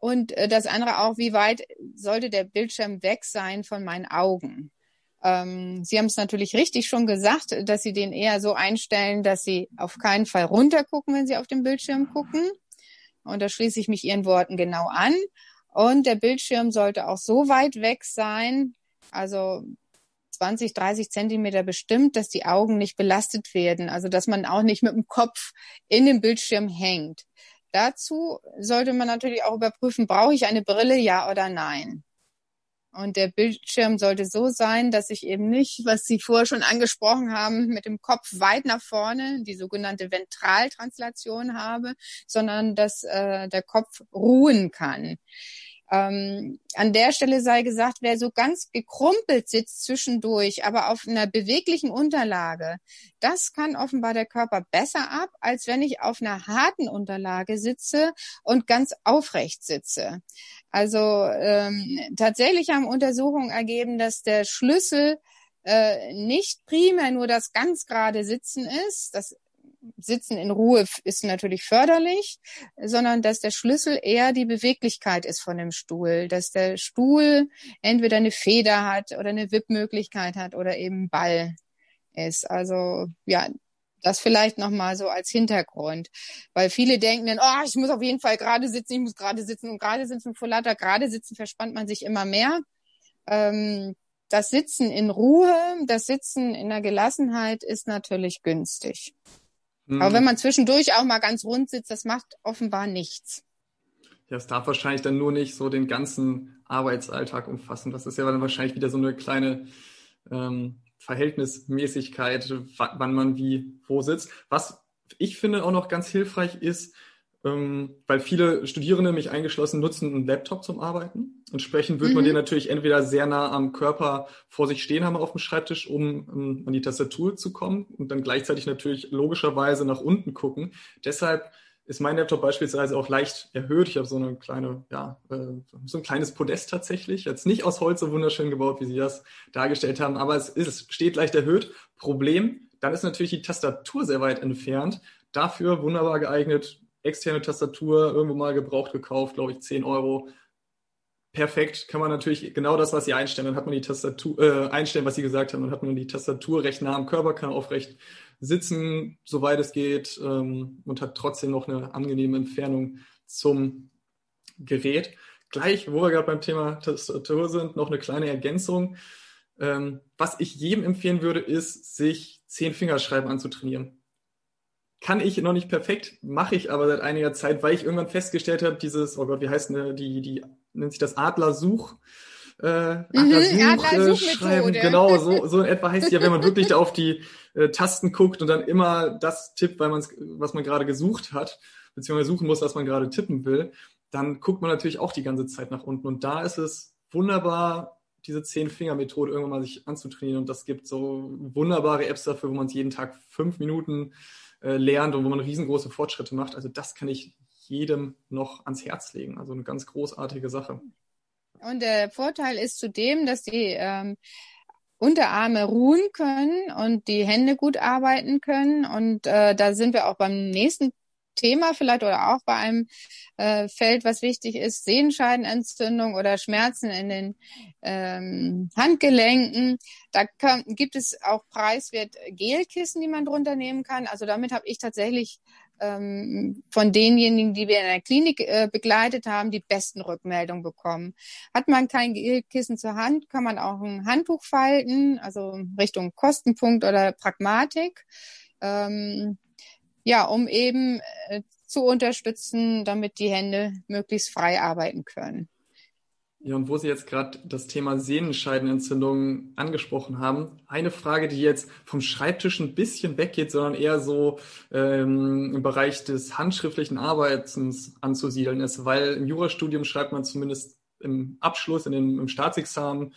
[0.00, 1.62] und äh, das andere auch, wie weit
[1.94, 4.70] sollte der Bildschirm weg sein von meinen Augen?
[5.22, 9.42] Ähm, Sie haben es natürlich richtig schon gesagt, dass Sie den eher so einstellen, dass
[9.42, 12.50] Sie auf keinen Fall runtergucken, wenn Sie auf dem Bildschirm gucken.
[13.22, 15.14] Und da schließe ich mich Ihren Worten genau an.
[15.68, 18.74] Und der Bildschirm sollte auch so weit weg sein,
[19.10, 19.62] also
[20.32, 23.90] 20, 30 Zentimeter bestimmt, dass die Augen nicht belastet werden.
[23.90, 25.52] Also dass man auch nicht mit dem Kopf
[25.88, 27.24] in dem Bildschirm hängt.
[27.72, 32.04] Dazu sollte man natürlich auch überprüfen, brauche ich eine Brille, ja oder nein.
[32.92, 37.32] Und der Bildschirm sollte so sein, dass ich eben nicht, was Sie vorher schon angesprochen
[37.32, 41.94] haben, mit dem Kopf weit nach vorne, die sogenannte Ventraltranslation habe,
[42.26, 45.16] sondern dass äh, der Kopf ruhen kann.
[45.92, 51.26] Ähm, an der Stelle sei gesagt, wer so ganz gekrumpelt sitzt zwischendurch, aber auf einer
[51.26, 52.76] beweglichen Unterlage,
[53.18, 58.12] das kann offenbar der Körper besser ab, als wenn ich auf einer harten Unterlage sitze
[58.44, 60.22] und ganz aufrecht sitze.
[60.70, 65.18] Also ähm, tatsächlich haben Untersuchungen ergeben, dass der Schlüssel
[65.64, 69.36] äh, nicht primär nur das ganz gerade Sitzen ist, das
[69.96, 72.38] Sitzen in Ruhe ist natürlich förderlich,
[72.76, 77.48] sondern dass der Schlüssel eher die Beweglichkeit ist von dem Stuhl, dass der Stuhl
[77.82, 81.54] entweder eine Feder hat oder eine Wippmöglichkeit hat oder eben Ball
[82.14, 82.50] ist.
[82.50, 83.48] Also ja,
[84.02, 86.08] das vielleicht nochmal so als Hintergrund,
[86.54, 89.44] weil viele denken dann, oh, ich muss auf jeden Fall gerade sitzen, ich muss gerade
[89.44, 92.60] sitzen und gerade sitzen vor lauter gerade sitzen verspannt man sich immer mehr.
[93.26, 93.94] Ähm,
[94.28, 95.54] das Sitzen in Ruhe,
[95.86, 99.14] das Sitzen in der Gelassenheit ist natürlich günstig.
[99.90, 100.02] Mhm.
[100.02, 103.42] Aber wenn man zwischendurch auch mal ganz rund sitzt, das macht offenbar nichts.
[104.28, 107.90] Ja, es darf wahrscheinlich dann nur nicht so den ganzen Arbeitsalltag umfassen.
[107.90, 109.66] Das ist ja dann wahrscheinlich wieder so eine kleine
[110.30, 114.30] ähm, Verhältnismäßigkeit, wann man wie wo sitzt.
[114.48, 114.80] Was
[115.18, 116.94] ich finde auch noch ganz hilfreich ist,
[117.44, 121.39] ähm, weil viele Studierende, mich eingeschlossen, nutzen einen Laptop zum Arbeiten.
[121.52, 122.16] Entsprechend wird mhm.
[122.16, 125.88] man den natürlich entweder sehr nah am Körper vor sich stehen haben auf dem Schreibtisch,
[125.88, 130.72] um, um an die Tastatur zu kommen und dann gleichzeitig natürlich logischerweise nach unten gucken.
[131.04, 131.50] Deshalb
[131.90, 133.88] ist mein Laptop beispielsweise auch leicht erhöht.
[133.88, 137.24] Ich habe so eine kleine, ja, äh, so ein kleines Podest tatsächlich.
[137.24, 140.92] Jetzt nicht aus Holz so wunderschön gebaut, wie Sie das dargestellt haben, aber es ist,
[140.92, 141.72] steht leicht erhöht.
[141.98, 145.00] Problem, dann ist natürlich die Tastatur sehr weit entfernt.
[145.32, 150.28] Dafür wunderbar geeignet, externe Tastatur, irgendwo mal gebraucht gekauft, glaube ich, 10 Euro.
[151.32, 154.68] Perfekt, kann man natürlich genau das, was Sie einstellen, dann hat man die Tastatur, äh,
[154.70, 157.50] einstellen, was Sie gesagt haben, dann hat man die Tastatur recht nah am Körper, kann
[157.50, 157.96] aufrecht
[158.40, 163.90] sitzen, soweit es geht, ähm, und hat trotzdem noch eine angenehme Entfernung zum
[164.58, 165.14] Gerät.
[165.50, 168.96] Gleich, wo wir gerade beim Thema Tastatur sind, noch eine kleine Ergänzung.
[169.60, 174.00] Ähm, was ich jedem empfehlen würde, ist, sich zehn Fingerschreiben anzutrainieren
[175.00, 178.62] kann ich noch nicht perfekt, mache ich aber seit einiger Zeit, weil ich irgendwann festgestellt
[178.62, 181.96] habe, dieses, oh Gott, wie heißt ne, die, die nennt sich das Adlersuch.
[182.58, 184.80] Äh, Adlersuch, mhm, äh.
[184.80, 187.22] Genau, so, so in etwa heißt ja, wenn man wirklich da auf die
[187.54, 191.58] äh, Tasten guckt und dann immer das tippt, weil man was man gerade gesucht hat,
[191.94, 193.72] beziehungsweise suchen muss, was man gerade tippen will,
[194.10, 196.06] dann guckt man natürlich auch die ganze Zeit nach unten.
[196.06, 200.42] Und da ist es wunderbar, diese Zehn-Finger-Methode irgendwann mal sich anzutrainieren.
[200.42, 204.12] Und das gibt so wunderbare Apps dafür, wo man es jeden Tag fünf Minuten
[204.60, 206.54] äh, lernt und wo man riesengroße Fortschritte macht.
[206.54, 207.34] Also das kann ich
[207.70, 209.38] jedem noch ans Herz legen.
[209.38, 210.80] Also eine ganz großartige Sache.
[211.60, 214.16] Und der Vorteil ist zudem, dass die ähm,
[214.98, 218.84] Unterarme ruhen können und die Hände gut arbeiten können.
[218.84, 220.92] Und äh, da sind wir auch beim nächsten
[221.36, 222.88] Thema vielleicht oder auch bei einem
[223.36, 227.36] äh, Feld, was wichtig ist, Sehenscheidenentzündung oder Schmerzen in den
[227.82, 229.78] ähm, Handgelenken.
[230.12, 234.06] Da kann, gibt es auch preiswert Gelkissen, die man drunter nehmen kann.
[234.06, 235.38] Also damit habe ich tatsächlich
[235.80, 241.14] ähm, von denjenigen, die wir in der Klinik äh, begleitet haben, die besten Rückmeldungen bekommen.
[241.54, 246.84] Hat man kein Gelkissen zur Hand, kann man auch ein Handtuch falten, also Richtung Kostenpunkt
[246.84, 248.06] oder Pragmatik.
[248.60, 249.38] Ähm,
[250.04, 255.48] ja, um eben äh, zu unterstützen, damit die Hände möglichst frei arbeiten können.
[256.42, 261.70] Ja, und wo Sie jetzt gerade das Thema Sehnenscheidenentzündung angesprochen haben, eine Frage, die jetzt
[261.84, 264.38] vom Schreibtisch ein bisschen weggeht, sondern eher so
[264.72, 271.36] ähm, im Bereich des handschriftlichen Arbeitens anzusiedeln ist, weil im Jurastudium schreibt man zumindest im
[271.40, 273.12] Abschluss, in dem, im Staatsexamen,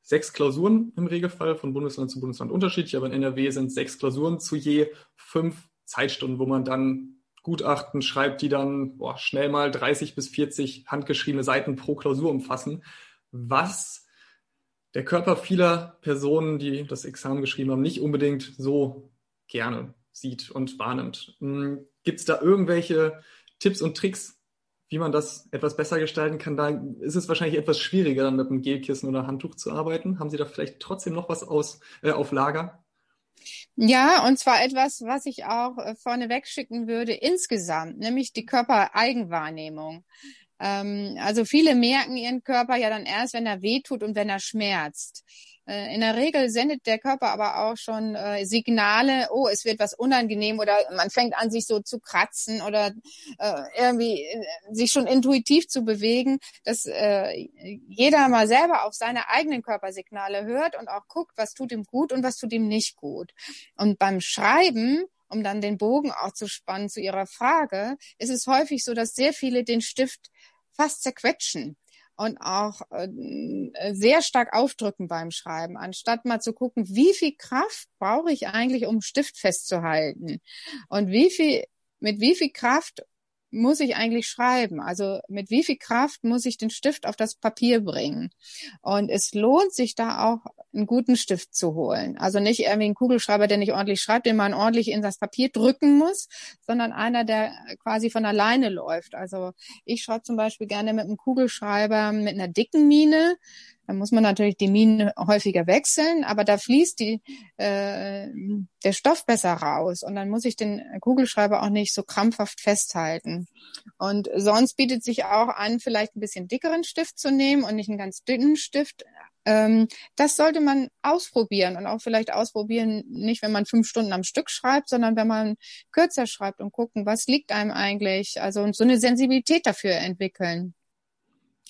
[0.00, 4.38] sechs Klausuren im Regelfall, von Bundesland zu Bundesland unterschiedlich, aber in NRW sind sechs Klausuren
[4.38, 7.17] zu je fünf Zeitstunden, wo man dann
[7.48, 12.84] Gutachten schreibt, die dann boah, schnell mal 30 bis 40 handgeschriebene Seiten pro Klausur umfassen,
[13.30, 14.06] was
[14.92, 19.10] der Körper vieler Personen, die das Examen geschrieben haben, nicht unbedingt so
[19.46, 21.36] gerne sieht und wahrnimmt.
[21.38, 23.22] Hm, Gibt es da irgendwelche
[23.60, 24.38] Tipps und Tricks,
[24.90, 26.58] wie man das etwas besser gestalten kann?
[26.58, 26.68] Da
[27.00, 30.18] ist es wahrscheinlich etwas schwieriger, dann mit einem Gelkissen oder Handtuch zu arbeiten.
[30.18, 32.84] Haben Sie da vielleicht trotzdem noch was aus, äh, auf Lager?
[33.76, 40.04] Ja, und zwar etwas, was ich auch äh, vorneweg schicken würde, insgesamt, nämlich die Körpereigenwahrnehmung.
[40.60, 44.40] Ähm, also viele merken ihren Körper ja dann erst, wenn er wehtut und wenn er
[44.40, 45.24] schmerzt.
[45.68, 49.78] Äh, in der Regel sendet der Körper aber auch schon äh, Signale, oh, es wird
[49.78, 52.92] was unangenehm oder man fängt an, sich so zu kratzen oder
[53.38, 57.48] äh, irgendwie äh, sich schon intuitiv zu bewegen, dass äh,
[57.86, 62.12] jeder mal selber auf seine eigenen Körpersignale hört und auch guckt, was tut ihm gut
[62.12, 63.32] und was tut ihm nicht gut.
[63.76, 68.46] Und beim Schreiben um dann den Bogen auch zu spannen zu Ihrer Frage, ist es
[68.46, 70.30] häufig so, dass sehr viele den Stift
[70.72, 71.76] fast zerquetschen
[72.18, 73.08] und auch äh,
[73.94, 78.86] sehr stark aufdrücken beim Schreiben, anstatt mal zu gucken, wie viel Kraft brauche ich eigentlich,
[78.86, 80.40] um Stift festzuhalten?
[80.88, 81.64] Und wie viel,
[82.00, 83.04] mit wie viel Kraft
[83.50, 84.80] muss ich eigentlich schreiben?
[84.80, 88.30] Also mit wie viel Kraft muss ich den Stift auf das Papier bringen?
[88.82, 90.40] Und es lohnt sich da auch
[90.74, 92.18] einen guten Stift zu holen.
[92.18, 95.48] Also nicht irgendwie ein Kugelschreiber, der nicht ordentlich schreibt, den man ordentlich in das Papier
[95.48, 96.28] drücken muss,
[96.60, 99.14] sondern einer, der quasi von alleine läuft.
[99.14, 99.52] Also
[99.84, 103.36] ich schreibe zum Beispiel gerne mit einem Kugelschreiber mit einer dicken Mine.
[103.88, 107.22] Da muss man natürlich die Minen häufiger wechseln, aber da fließt die,
[107.56, 108.28] äh,
[108.84, 113.48] der Stoff besser raus und dann muss ich den Kugelschreiber auch nicht so krampfhaft festhalten.
[113.96, 117.88] Und sonst bietet sich auch an, vielleicht ein bisschen dickeren Stift zu nehmen und nicht
[117.88, 119.04] einen ganz dünnen Stift
[119.46, 124.22] Ähm, das sollte man ausprobieren und auch vielleicht ausprobieren, nicht wenn man fünf Stunden am
[124.22, 125.56] Stück schreibt, sondern wenn man
[125.90, 130.74] kürzer schreibt und gucken, was liegt einem eigentlich, also so eine Sensibilität dafür entwickeln.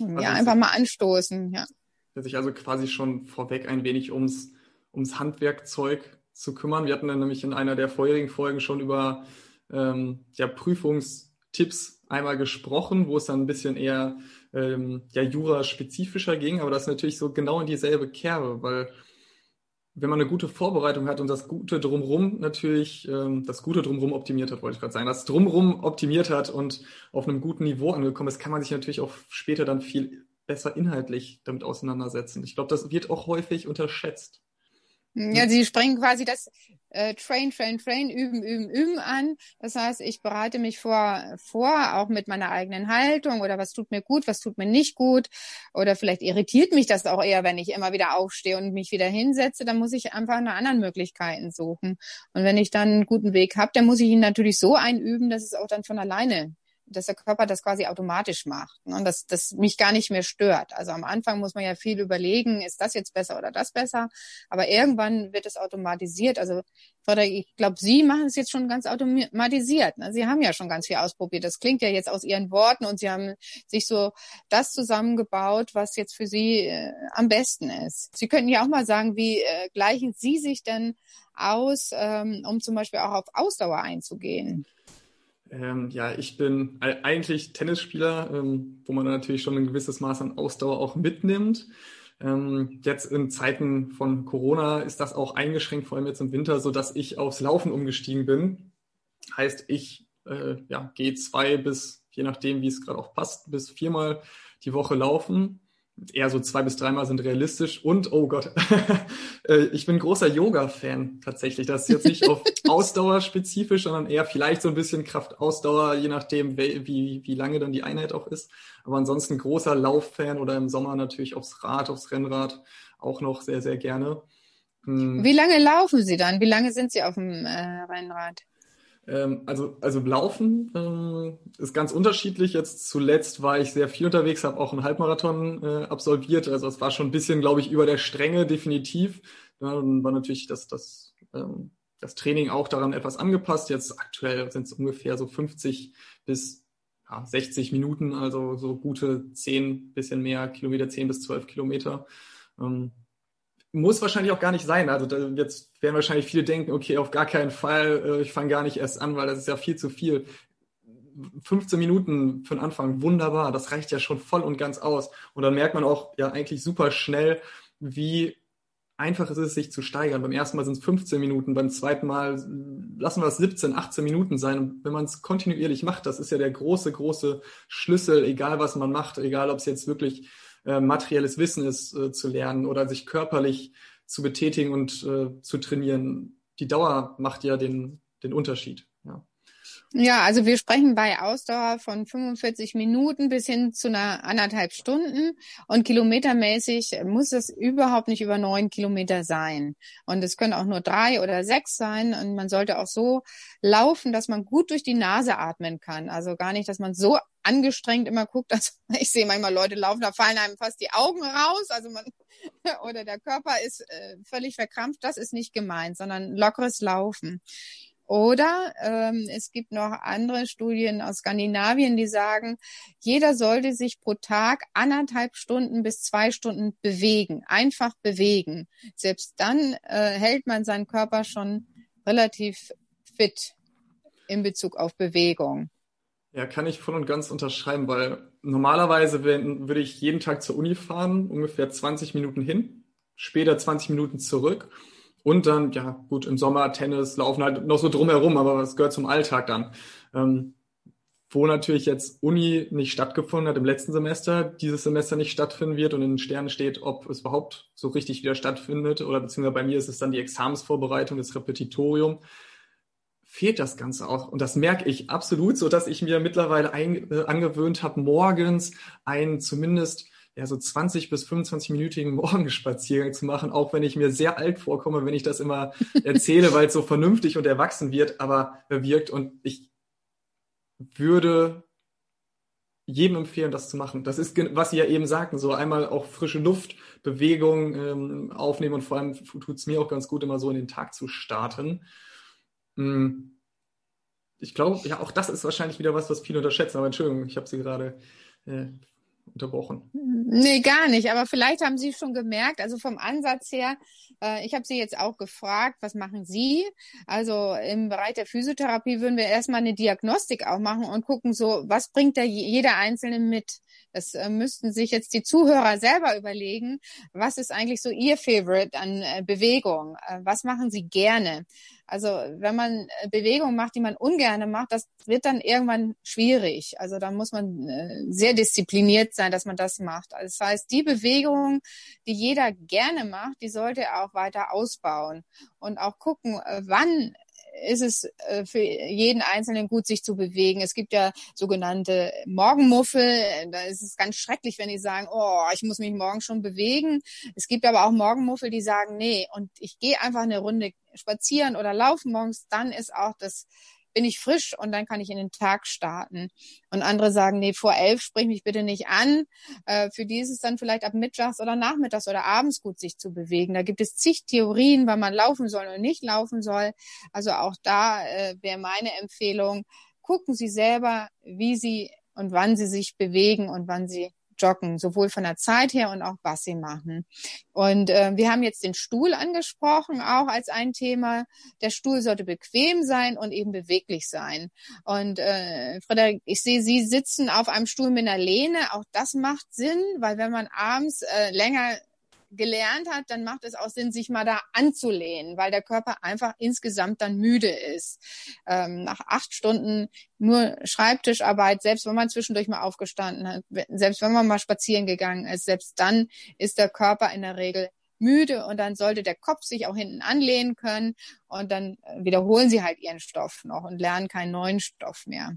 [0.00, 1.66] Ja, einfach mal anstoßen, ja.
[2.22, 4.52] Sich also quasi schon vorweg ein wenig ums,
[4.92, 6.86] ums Handwerkzeug zu kümmern.
[6.86, 9.24] Wir hatten dann nämlich in einer der vorherigen Folgen schon über
[9.72, 14.18] ähm, ja, Prüfungstipps einmal gesprochen, wo es dann ein bisschen eher
[14.52, 18.88] ähm, ja, Jura-spezifischer ging, aber das ist natürlich so genau in dieselbe Kerbe, weil
[20.00, 24.12] wenn man eine gute Vorbereitung hat und das Gute drumrum natürlich, ähm, das Gute drumrum
[24.12, 27.90] optimiert hat, wollte ich gerade sagen, das drumrum optimiert hat und auf einem guten Niveau
[27.90, 32.42] angekommen ist, kann man sich natürlich auch später dann viel besser inhaltlich damit auseinandersetzen.
[32.42, 34.42] Ich glaube, das wird auch häufig unterschätzt.
[35.14, 36.48] Ja, sie sprengen quasi das
[36.90, 39.36] äh, Train, Train, Train, üben, üben, üben an.
[39.58, 43.90] Das heißt, ich bereite mich vor, vor, auch mit meiner eigenen Haltung oder was tut
[43.90, 45.28] mir gut, was tut mir nicht gut.
[45.74, 49.06] Oder vielleicht irritiert mich das auch eher, wenn ich immer wieder aufstehe und mich wieder
[49.06, 49.64] hinsetze.
[49.64, 51.98] Dann muss ich einfach nach anderen Möglichkeiten suchen.
[52.32, 55.30] Und wenn ich dann einen guten Weg habe, dann muss ich ihn natürlich so einüben,
[55.30, 56.54] dass es auch dann von alleine
[56.90, 58.96] dass der Körper das quasi automatisch macht ne?
[58.96, 60.72] und dass das mich gar nicht mehr stört.
[60.74, 64.08] Also am Anfang muss man ja viel überlegen, ist das jetzt besser oder das besser,
[64.48, 66.38] aber irgendwann wird es automatisiert.
[66.38, 66.62] Also
[67.16, 69.96] ich glaube, Sie machen es jetzt schon ganz automatisiert.
[69.96, 70.12] Ne?
[70.12, 71.42] Sie haben ja schon ganz viel ausprobiert.
[71.42, 73.34] Das klingt ja jetzt aus Ihren Worten und Sie haben
[73.66, 74.12] sich so
[74.50, 78.14] das zusammengebaut, was jetzt für Sie äh, am besten ist.
[78.14, 80.96] Sie könnten ja auch mal sagen, wie äh, gleichen Sie sich denn
[81.34, 84.66] aus, ähm, um zum Beispiel auch auf Ausdauer einzugehen?
[85.50, 90.38] Ähm, ja, ich bin eigentlich Tennisspieler, ähm, wo man natürlich schon ein gewisses Maß an
[90.38, 91.68] Ausdauer auch mitnimmt.
[92.20, 96.60] Ähm, jetzt in Zeiten von Corona ist das auch eingeschränkt, vor allem jetzt im Winter,
[96.60, 98.72] so dass ich aufs Laufen umgestiegen bin.
[99.36, 103.70] Heißt, ich äh, ja, gehe zwei bis, je nachdem, wie es gerade auch passt, bis
[103.70, 104.22] viermal
[104.64, 105.60] die Woche laufen
[106.12, 107.84] eher so zwei bis dreimal sind realistisch.
[107.84, 108.52] Und, oh Gott,
[109.48, 111.66] äh, ich bin großer Yoga-Fan tatsächlich.
[111.66, 116.08] Das ist jetzt nicht auf Ausdauer spezifisch, sondern eher vielleicht so ein bisschen Kraft-Ausdauer, je
[116.08, 118.50] nachdem, wie, wie lange dann die Einheit auch ist.
[118.84, 122.62] Aber ansonsten großer Lauf-Fan oder im Sommer natürlich aufs Rad, aufs Rennrad
[122.98, 124.22] auch noch sehr, sehr gerne.
[124.84, 125.22] Hm.
[125.22, 126.40] Wie lange laufen Sie dann?
[126.40, 128.42] Wie lange sind Sie auf dem äh, Rennrad?
[129.08, 132.52] Ähm, also, also Laufen ähm, ist ganz unterschiedlich.
[132.52, 136.46] Jetzt zuletzt war ich sehr viel unterwegs, habe auch einen Halbmarathon äh, absolviert.
[136.46, 139.22] Also es war schon ein bisschen, glaube ich, über der Strenge definitiv.
[139.60, 143.70] Dann war natürlich das, das, ähm, das Training auch daran etwas angepasst.
[143.70, 145.94] Jetzt aktuell sind es ungefähr so 50
[146.26, 146.66] bis
[147.10, 152.06] ja, 60 Minuten, also so gute 10, bisschen mehr Kilometer, 10 bis 12 Kilometer.
[152.60, 152.92] Ähm,
[153.80, 154.88] muss wahrscheinlich auch gar nicht sein.
[154.88, 158.62] Also jetzt werden wahrscheinlich viele denken, okay, auf gar keinen Fall, äh, ich fange gar
[158.62, 160.26] nicht erst an, weil das ist ja viel zu viel.
[161.42, 165.10] 15 Minuten für den Anfang, wunderbar, das reicht ja schon voll und ganz aus.
[165.34, 167.40] Und dann merkt man auch ja eigentlich super schnell,
[167.80, 168.36] wie
[168.96, 170.22] einfach es ist, sich zu steigern.
[170.22, 172.44] Beim ersten Mal sind es 15 Minuten, beim zweiten Mal
[172.98, 174.58] lassen wir es 17, 18 Minuten sein.
[174.58, 178.76] Und wenn man es kontinuierlich macht, das ist ja der große, große Schlüssel, egal was
[178.76, 180.28] man macht, egal ob es jetzt wirklich
[180.68, 183.72] äh, materielles Wissen ist, äh, zu lernen oder sich körperlich
[184.04, 186.42] zu betätigen und äh, zu trainieren.
[186.60, 188.86] Die Dauer macht ja den, den Unterschied.
[189.92, 190.22] Ja.
[190.24, 195.32] Also wir sprechen bei Ausdauer von 45 Minuten bis hin zu einer anderthalb Stunden
[195.66, 199.76] und kilometermäßig muss es überhaupt nicht über neun Kilometer sein.
[200.04, 203.22] Und es können auch nur drei oder sechs sein und man sollte auch so
[203.62, 206.10] laufen, dass man gut durch die Nase atmen kann.
[206.10, 208.52] Also gar nicht, dass man so angestrengt immer guckt.
[208.52, 211.70] Also ich sehe manchmal Leute laufen, da fallen einem fast die Augen raus.
[211.70, 212.04] Also man
[212.82, 215.02] oder der Körper ist äh, völlig verkrampft.
[215.02, 217.40] Das ist nicht gemeint, sondern lockeres Laufen.
[218.08, 222.56] Oder ähm, es gibt noch andere Studien aus Skandinavien, die sagen,
[223.00, 228.66] jeder sollte sich pro Tag anderthalb Stunden bis zwei Stunden bewegen, einfach bewegen.
[228.96, 231.66] Selbst dann äh, hält man seinen Körper schon
[232.06, 232.72] relativ
[233.14, 233.54] fit
[234.26, 235.68] in Bezug auf Bewegung.
[236.32, 240.56] Ja, kann ich voll und ganz unterschreiben, weil normalerweise wenn, würde ich jeden Tag zur
[240.56, 242.84] Uni fahren, ungefähr 20 Minuten hin,
[243.16, 244.70] später 20 Minuten zurück.
[245.22, 248.92] Und dann, ja, gut, im Sommer Tennis, laufen halt noch so drumherum, aber es gehört
[248.92, 249.72] zum Alltag dann.
[250.14, 250.54] Ähm,
[251.30, 255.92] wo natürlich jetzt Uni nicht stattgefunden hat im letzten Semester, dieses Semester nicht stattfinden wird
[255.92, 259.62] und in den Sternen steht, ob es überhaupt so richtig wieder stattfindet oder beziehungsweise bei
[259.62, 262.20] mir ist es dann die Examensvorbereitung, das Repetitorium,
[263.24, 264.28] fehlt das Ganze auch.
[264.28, 268.72] Und das merke ich absolut, so dass ich mir mittlerweile ein, äh, angewöhnt habe, morgens
[269.04, 274.38] einen zumindest ja, so 20 bis 25-minütigen Morgenspaziergang zu machen, auch wenn ich mir sehr
[274.38, 275.72] alt vorkomme, wenn ich das immer
[276.04, 279.10] erzähle, weil es so vernünftig und erwachsen wird, aber wirkt.
[279.10, 279.68] Und ich
[280.78, 281.64] würde
[282.86, 284.04] jedem empfehlen, das zu machen.
[284.04, 288.74] Das ist, was Sie ja eben sagten, so einmal auch frische Luft, Bewegung ähm, aufnehmen
[288.74, 291.08] und vor allem tut es mir auch ganz gut, immer so in den Tag zu
[291.08, 291.84] starten.
[292.76, 293.40] Hm.
[294.38, 296.76] Ich glaube, ja, auch das ist wahrscheinlich wieder was, was viele unterschätzen.
[296.76, 297.98] Aber Entschuldigung, ich habe Sie gerade
[298.46, 298.66] äh,
[299.38, 299.90] unterbrochen.
[299.92, 301.10] Nee, gar nicht.
[301.10, 303.76] Aber vielleicht haben Sie schon gemerkt, also vom Ansatz her,
[304.22, 306.64] äh, ich habe Sie jetzt auch gefragt, was machen Sie?
[307.06, 311.64] Also im Bereich der Physiotherapie würden wir erstmal eine Diagnostik auch machen und gucken so,
[311.66, 313.60] was bringt da jeder Einzelne mit?
[313.92, 316.78] Das äh, müssten sich jetzt die Zuhörer selber überlegen.
[317.12, 319.96] Was ist eigentlich so Ihr Favorite an äh, Bewegung?
[320.06, 321.44] Äh, was machen Sie gerne?
[321.86, 326.78] Also wenn man äh, Bewegungen macht, die man ungerne macht, das wird dann irgendwann schwierig.
[326.78, 330.12] Also da muss man äh, sehr diszipliniert sein, dass man das macht.
[330.12, 331.60] Also das heißt, die Bewegung,
[332.06, 335.24] die jeder gerne macht, die sollte er auch weiter ausbauen
[335.58, 337.14] und auch gucken, äh, wann
[337.66, 340.60] ist es äh, für jeden Einzelnen gut, sich zu bewegen.
[340.60, 343.50] Es gibt ja sogenannte Morgenmuffel.
[343.50, 347.00] Da ist es ganz schrecklich, wenn die sagen, oh, ich muss mich morgen schon bewegen.
[347.34, 351.56] Es gibt aber auch Morgenmuffel, die sagen, nee, und ich gehe einfach eine Runde spazieren
[351.56, 353.46] oder laufen morgens, dann ist auch das
[353.94, 356.28] bin ich frisch und dann kann ich in den Tag starten.
[356.70, 359.24] Und andere sagen, nee, vor elf sprich mich bitte nicht an.
[359.66, 362.98] Äh, für die ist es dann vielleicht ab mittags oder nachmittags oder abends gut, sich
[362.98, 363.54] zu bewegen.
[363.54, 366.72] Da gibt es zig Theorien, wann man laufen soll und nicht laufen soll.
[367.12, 369.64] Also auch da äh, wäre meine Empfehlung,
[370.02, 375.08] gucken Sie selber, wie Sie und wann Sie sich bewegen und wann Sie Joggen, sowohl
[375.10, 377.06] von der Zeit her und auch was sie machen.
[377.52, 381.24] Und äh, wir haben jetzt den Stuhl angesprochen, auch als ein Thema.
[381.60, 384.50] Der Stuhl sollte bequem sein und eben beweglich sein.
[384.84, 388.58] Und äh, Frederik, ich sehe, Sie sitzen auf einem Stuhl mit einer Lehne.
[388.72, 391.78] Auch das macht Sinn, weil wenn man abends äh, länger
[392.30, 396.34] gelernt hat, dann macht es auch Sinn, sich mal da anzulehnen, weil der Körper einfach
[396.38, 397.98] insgesamt dann müde ist.
[398.46, 399.88] Ähm, nach acht Stunden
[400.18, 405.26] nur Schreibtischarbeit, selbst wenn man zwischendurch mal aufgestanden hat, selbst wenn man mal spazieren gegangen
[405.26, 409.42] ist, selbst dann ist der Körper in der Regel müde und dann sollte der Kopf
[409.42, 410.94] sich auch hinten anlehnen können
[411.26, 415.36] und dann wiederholen sie halt ihren Stoff noch und lernen keinen neuen Stoff mehr.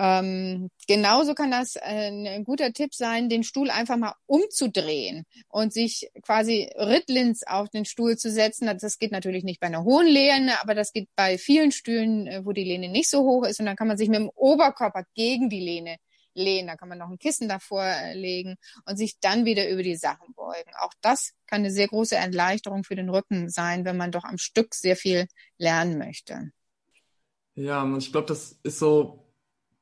[0.00, 5.72] Ähm, genauso kann das äh, ein guter Tipp sein, den Stuhl einfach mal umzudrehen und
[5.72, 8.66] sich quasi rittlins auf den Stuhl zu setzen.
[8.80, 12.44] Das geht natürlich nicht bei einer hohen Lehne, aber das geht bei vielen Stühlen, äh,
[12.44, 13.58] wo die Lehne nicht so hoch ist.
[13.58, 15.96] Und dann kann man sich mit dem Oberkörper gegen die Lehne
[16.32, 16.68] lehnen.
[16.68, 18.54] Da kann man noch ein Kissen davor äh, legen
[18.86, 20.70] und sich dann wieder über die Sachen beugen.
[20.78, 24.38] Auch das kann eine sehr große Erleichterung für den Rücken sein, wenn man doch am
[24.38, 26.52] Stück sehr viel lernen möchte.
[27.56, 29.27] Ja, und ich glaube, das ist so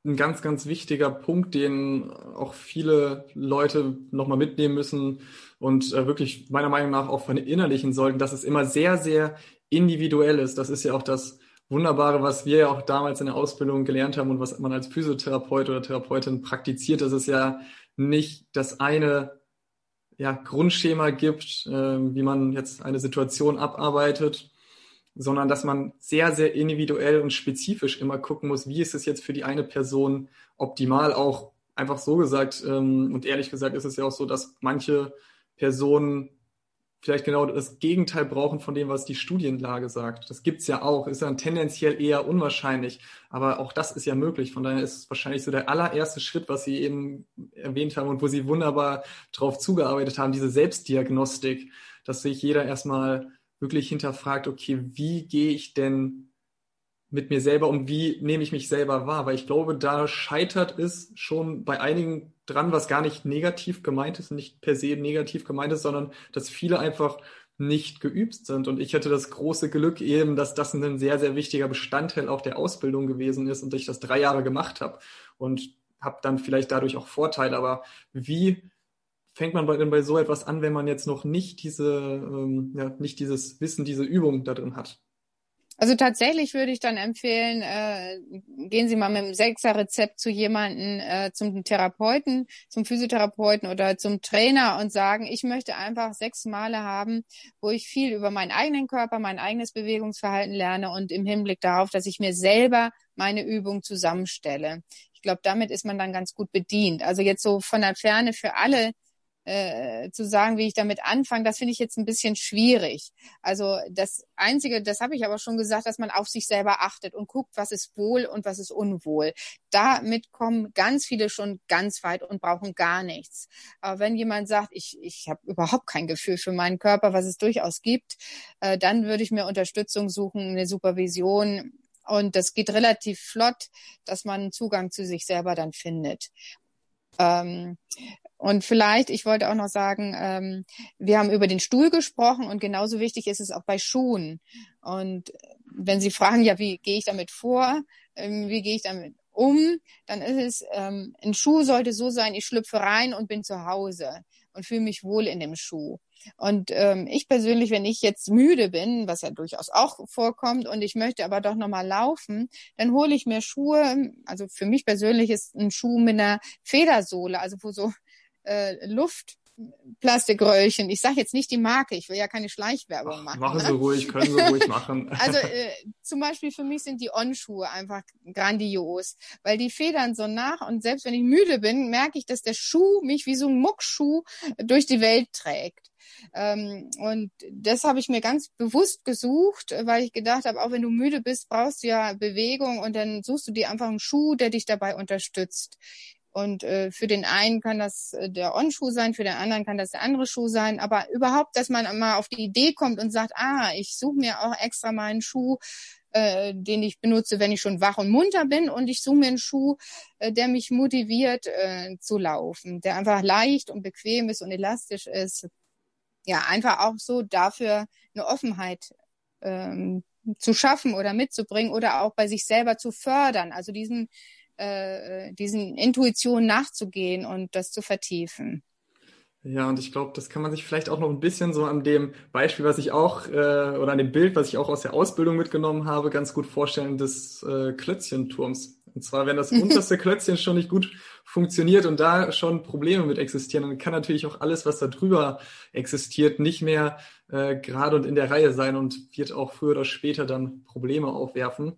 [0.06, 5.20] ein ganz, ganz wichtiger Punkt, den auch viele Leute nochmal mitnehmen müssen
[5.58, 9.36] und äh, wirklich meiner Meinung nach auch verinnerlichen sollten, dass es immer sehr, sehr
[9.68, 10.58] individuell ist.
[10.58, 11.38] Das ist ja auch das
[11.68, 14.86] Wunderbare, was wir ja auch damals in der Ausbildung gelernt haben und was man als
[14.86, 17.60] Physiotherapeut oder Therapeutin praktiziert, dass es ja
[17.96, 19.40] nicht das eine
[20.18, 24.50] ja, Grundschema gibt, äh, wie man jetzt eine Situation abarbeitet,
[25.16, 29.24] sondern dass man sehr, sehr individuell und spezifisch immer gucken muss, wie ist es jetzt
[29.24, 32.62] für die eine Person optimal, auch einfach so gesagt.
[32.66, 35.14] Ähm, und ehrlich gesagt ist es ja auch so, dass manche
[35.57, 36.31] Personen
[37.00, 40.29] vielleicht genau das Gegenteil brauchen von dem, was die Studienlage sagt.
[40.29, 43.00] Das gibt's ja auch, ist dann tendenziell eher unwahrscheinlich,
[43.31, 44.52] aber auch das ist ja möglich.
[44.52, 48.22] Von daher ist es wahrscheinlich so der allererste Schritt, was Sie eben erwähnt haben und
[48.22, 51.70] wo Sie wunderbar drauf zugearbeitet haben, diese Selbstdiagnostik,
[52.05, 53.29] dass sich jeder erstmal
[53.60, 56.30] wirklich hinterfragt, okay, wie gehe ich denn
[57.10, 59.26] mit mir selber um, wie nehme ich mich selber wahr?
[59.26, 64.18] Weil ich glaube, da scheitert es schon bei einigen dran, was gar nicht negativ gemeint
[64.18, 67.18] ist, nicht per se negativ gemeint ist, sondern dass viele einfach
[67.58, 68.68] nicht geübt sind.
[68.68, 72.42] Und ich hatte das große Glück eben, dass das ein sehr, sehr wichtiger Bestandteil auch
[72.42, 74.98] der Ausbildung gewesen ist und ich das drei Jahre gemacht habe
[75.38, 77.56] und habe dann vielleicht dadurch auch Vorteile.
[77.56, 78.70] Aber wie
[79.37, 82.72] fängt man bei, denn bei so etwas an, wenn man jetzt noch nicht diese, ähm,
[82.75, 84.99] ja, nicht dieses Wissen, diese Übung da drin hat?
[85.79, 88.18] Also tatsächlich würde ich dann empfehlen, äh,
[88.70, 94.22] gehen Sie mal mit einem Sechser-Rezept zu jemanden, äh, zum Therapeuten, zum Physiotherapeuten oder zum
[94.22, 97.27] Trainer und sagen, ich möchte einfach sechs Male haben,
[97.61, 101.91] wo ich viel über meinen eigenen Körper, mein eigenes Bewegungsverhalten lerne und im Hinblick darauf,
[101.91, 104.80] dass ich mir selber meine Übung zusammenstelle.
[105.12, 107.03] Ich glaube, damit ist man dann ganz gut bedient.
[107.03, 108.93] Also jetzt so von der Ferne für alle
[109.47, 113.12] äh, zu sagen, wie ich damit anfange, das finde ich jetzt ein bisschen schwierig.
[113.42, 117.14] Also das Einzige, das habe ich aber schon gesagt, dass man auf sich selber achtet
[117.14, 119.32] und guckt, was ist wohl und was ist unwohl.
[119.70, 123.49] Damit kommen ganz viele schon ganz weit und brauchen gar nichts.
[123.80, 127.38] Aber wenn jemand sagt, ich, ich habe überhaupt kein Gefühl für meinen Körper, was es
[127.38, 128.16] durchaus gibt,
[128.61, 131.72] äh, dann würde ich mir Unterstützung suchen, eine Supervision.
[132.05, 133.68] Und das geht relativ flott,
[134.05, 136.30] dass man Zugang zu sich selber dann findet.
[137.18, 137.78] Ähm,
[138.39, 140.64] und vielleicht, ich wollte auch noch sagen, ähm,
[140.99, 144.41] wir haben über den Stuhl gesprochen und genauso wichtig ist es auch bei Schuhen.
[144.82, 145.32] Und
[145.64, 147.82] wenn Sie fragen, ja, wie gehe ich damit vor,
[148.14, 152.34] ähm, wie gehe ich damit um, dann ist es, ähm, ein Schuh sollte so sein,
[152.34, 154.22] ich schlüpfe rein und bin zu Hause
[154.53, 155.99] und fühle mich wohl in dem Schuh.
[156.37, 160.82] Und ähm, ich persönlich, wenn ich jetzt müde bin, was ja durchaus auch vorkommt, und
[160.82, 164.12] ich möchte aber doch nochmal laufen, dann hole ich mir Schuhe.
[164.24, 167.93] Also für mich persönlich ist ein Schuh mit einer Federsohle, also wo so
[168.47, 170.88] äh, Luftplastikröllchen.
[170.90, 173.40] Ich sage jetzt nicht die Marke, ich will ja keine Schleichwerbung machen.
[173.40, 173.64] Machen ne?
[173.64, 175.11] Sie ruhig, können Sie ruhig machen.
[175.18, 175.70] Also äh,
[176.03, 180.82] zum Beispiel für mich sind die On-Schuhe einfach grandios, weil die federn so nach und
[180.82, 184.22] selbst wenn ich müde bin, merke ich, dass der Schuh mich wie so ein Muckschuh
[184.59, 185.90] durch die Welt trägt.
[186.34, 190.82] Ähm, und das habe ich mir ganz bewusst gesucht, weil ich gedacht habe, auch wenn
[190.82, 194.34] du müde bist, brauchst du ja Bewegung und dann suchst du dir einfach einen Schuh,
[194.34, 195.78] der dich dabei unterstützt.
[196.37, 199.78] Und äh, für den einen kann das äh, der On-Schuh sein, für den anderen kann
[199.78, 200.80] das der andere Schuh sein.
[200.80, 204.41] Aber überhaupt, dass man mal auf die Idee kommt und sagt, ah, ich suche mir
[204.43, 205.57] auch extra mal einen Schuh,
[206.11, 208.68] äh, den ich benutze, wenn ich schon wach und munter bin.
[208.68, 209.76] Und ich suche mir einen Schuh,
[210.18, 215.07] äh, der mich motiviert äh, zu laufen, der einfach leicht und bequem ist und elastisch
[215.07, 215.49] ist.
[216.26, 218.91] Ja, einfach auch so dafür eine Offenheit
[219.41, 220.05] ähm,
[220.39, 223.53] zu schaffen oder mitzubringen oder auch bei sich selber zu fördern.
[223.53, 224.11] Also diesen
[224.57, 228.62] äh, diesen Intuitionen nachzugehen und das zu vertiefen.
[229.48, 231.84] Ja, und ich glaube, das kann man sich vielleicht auch noch ein bisschen so an
[231.84, 233.30] dem Beispiel, was ich auch, äh,
[233.78, 236.98] oder an dem Bild, was ich auch aus der Ausbildung mitgenommen habe, ganz gut vorstellen
[236.98, 238.82] des äh, Klötzchenturms.
[238.92, 240.90] Und zwar, wenn das unterste Klötzchen schon nicht gut
[241.22, 245.38] funktioniert und da schon Probleme mit existieren, dann kann natürlich auch alles, was da drüber
[245.72, 246.98] existiert, nicht mehr
[247.28, 251.07] äh, gerade und in der Reihe sein und wird auch früher oder später dann Probleme
[251.07, 251.76] aufwerfen.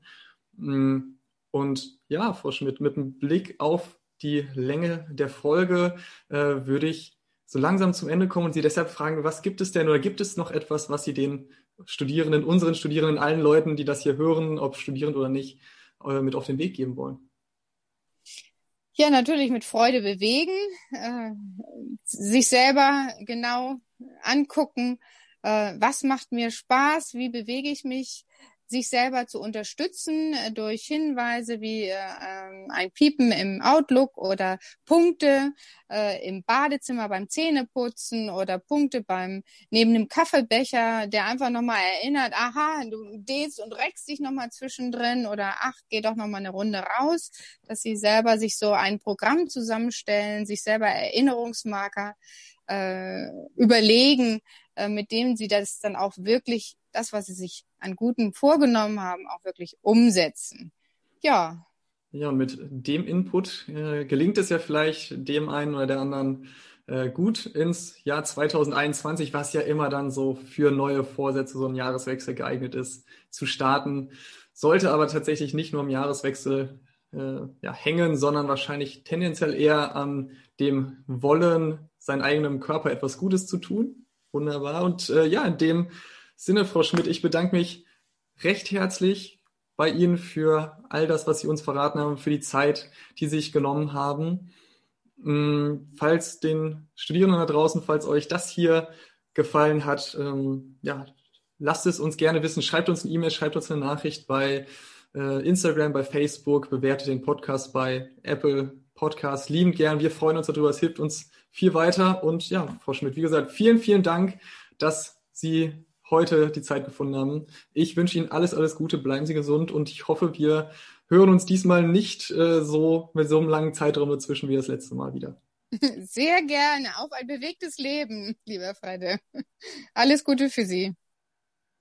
[0.57, 1.18] Mm,
[1.59, 5.97] und ja, Frau Schmidt, mit einem Blick auf die Länge der Folge
[6.29, 9.73] äh, würde ich so langsam zum Ende kommen und Sie deshalb fragen, was gibt es
[9.73, 11.51] denn oder gibt es noch etwas, was Sie den
[11.87, 15.61] Studierenden, unseren Studierenden, allen Leuten, die das hier hören, ob studierend oder nicht,
[16.05, 17.31] äh, mit auf den Weg geben wollen?
[18.95, 20.53] Ja, natürlich mit Freude bewegen,
[20.91, 21.31] äh,
[22.03, 23.77] sich selber genau
[24.23, 24.99] angucken,
[25.43, 28.27] äh, was macht mir Spaß, wie bewege ich mich,
[28.69, 34.59] sich selber zu unterstützen äh, durch Hinweise wie äh, ähm, ein Piepen im Outlook oder
[34.85, 35.53] Punkte
[35.91, 42.33] äh, im Badezimmer beim Zähneputzen oder Punkte beim neben dem Kaffeebecher, der einfach nochmal erinnert,
[42.35, 46.85] aha, du dehnst und reckst dich nochmal zwischendrin oder ach, geh doch nochmal eine Runde
[46.99, 47.31] raus,
[47.66, 52.14] dass sie selber sich so ein Programm zusammenstellen, sich selber Erinnerungsmarker
[52.69, 54.41] äh, überlegen,
[54.77, 59.01] äh, mit denen sie das dann auch wirklich, das, was sie sich an Guten vorgenommen
[59.01, 60.72] haben, auch wirklich umsetzen.
[61.20, 61.66] Ja.
[62.11, 66.49] Ja, und mit dem Input äh, gelingt es ja vielleicht dem einen oder der anderen
[66.86, 71.74] äh, gut ins Jahr 2021, was ja immer dann so für neue Vorsätze, so ein
[71.74, 74.11] Jahreswechsel geeignet ist, zu starten.
[74.55, 76.80] Sollte aber tatsächlich nicht nur im Jahreswechsel
[77.12, 80.30] äh, ja, hängen, sondern wahrscheinlich tendenziell eher an
[80.61, 84.07] dem Wollen, seinem eigenen Körper etwas Gutes zu tun.
[84.32, 84.82] Wunderbar.
[84.82, 85.89] Und äh, ja, in dem
[86.41, 87.84] Sinne, Frau Schmidt, ich bedanke mich
[88.45, 89.43] recht herzlich
[89.74, 93.39] bei Ihnen für all das, was Sie uns verraten haben, für die Zeit, die Sie
[93.39, 94.53] sich genommen haben.
[95.16, 98.89] Mm, falls den Studierenden da draußen, falls euch das hier
[99.34, 101.07] gefallen hat, ähm, ja,
[101.59, 102.62] lasst es uns gerne wissen.
[102.62, 104.64] Schreibt uns eine E-Mail, schreibt uns eine Nachricht bei
[105.16, 109.99] äh, Instagram, bei Facebook, bewertet den Podcast bei Apple Podcast liebend gern.
[109.99, 110.70] Wir freuen uns darüber.
[110.70, 112.22] Es hilft uns viel weiter.
[112.22, 114.39] Und ja, Frau Schmidt, wie gesagt, vielen, vielen Dank,
[114.78, 117.47] dass Sie heute die Zeit gefunden haben.
[117.73, 118.99] Ich wünsche Ihnen alles, alles Gute.
[118.99, 120.71] Bleiben Sie gesund und ich hoffe, wir
[121.09, 124.95] hören uns diesmal nicht äh, so mit so einem langen Zeitraum dazwischen wie das letzte
[124.95, 125.41] Mal wieder.
[126.01, 126.89] Sehr gerne.
[126.99, 129.19] Auf ein bewegtes Leben, lieber Freide.
[129.95, 130.95] Alles Gute für Sie.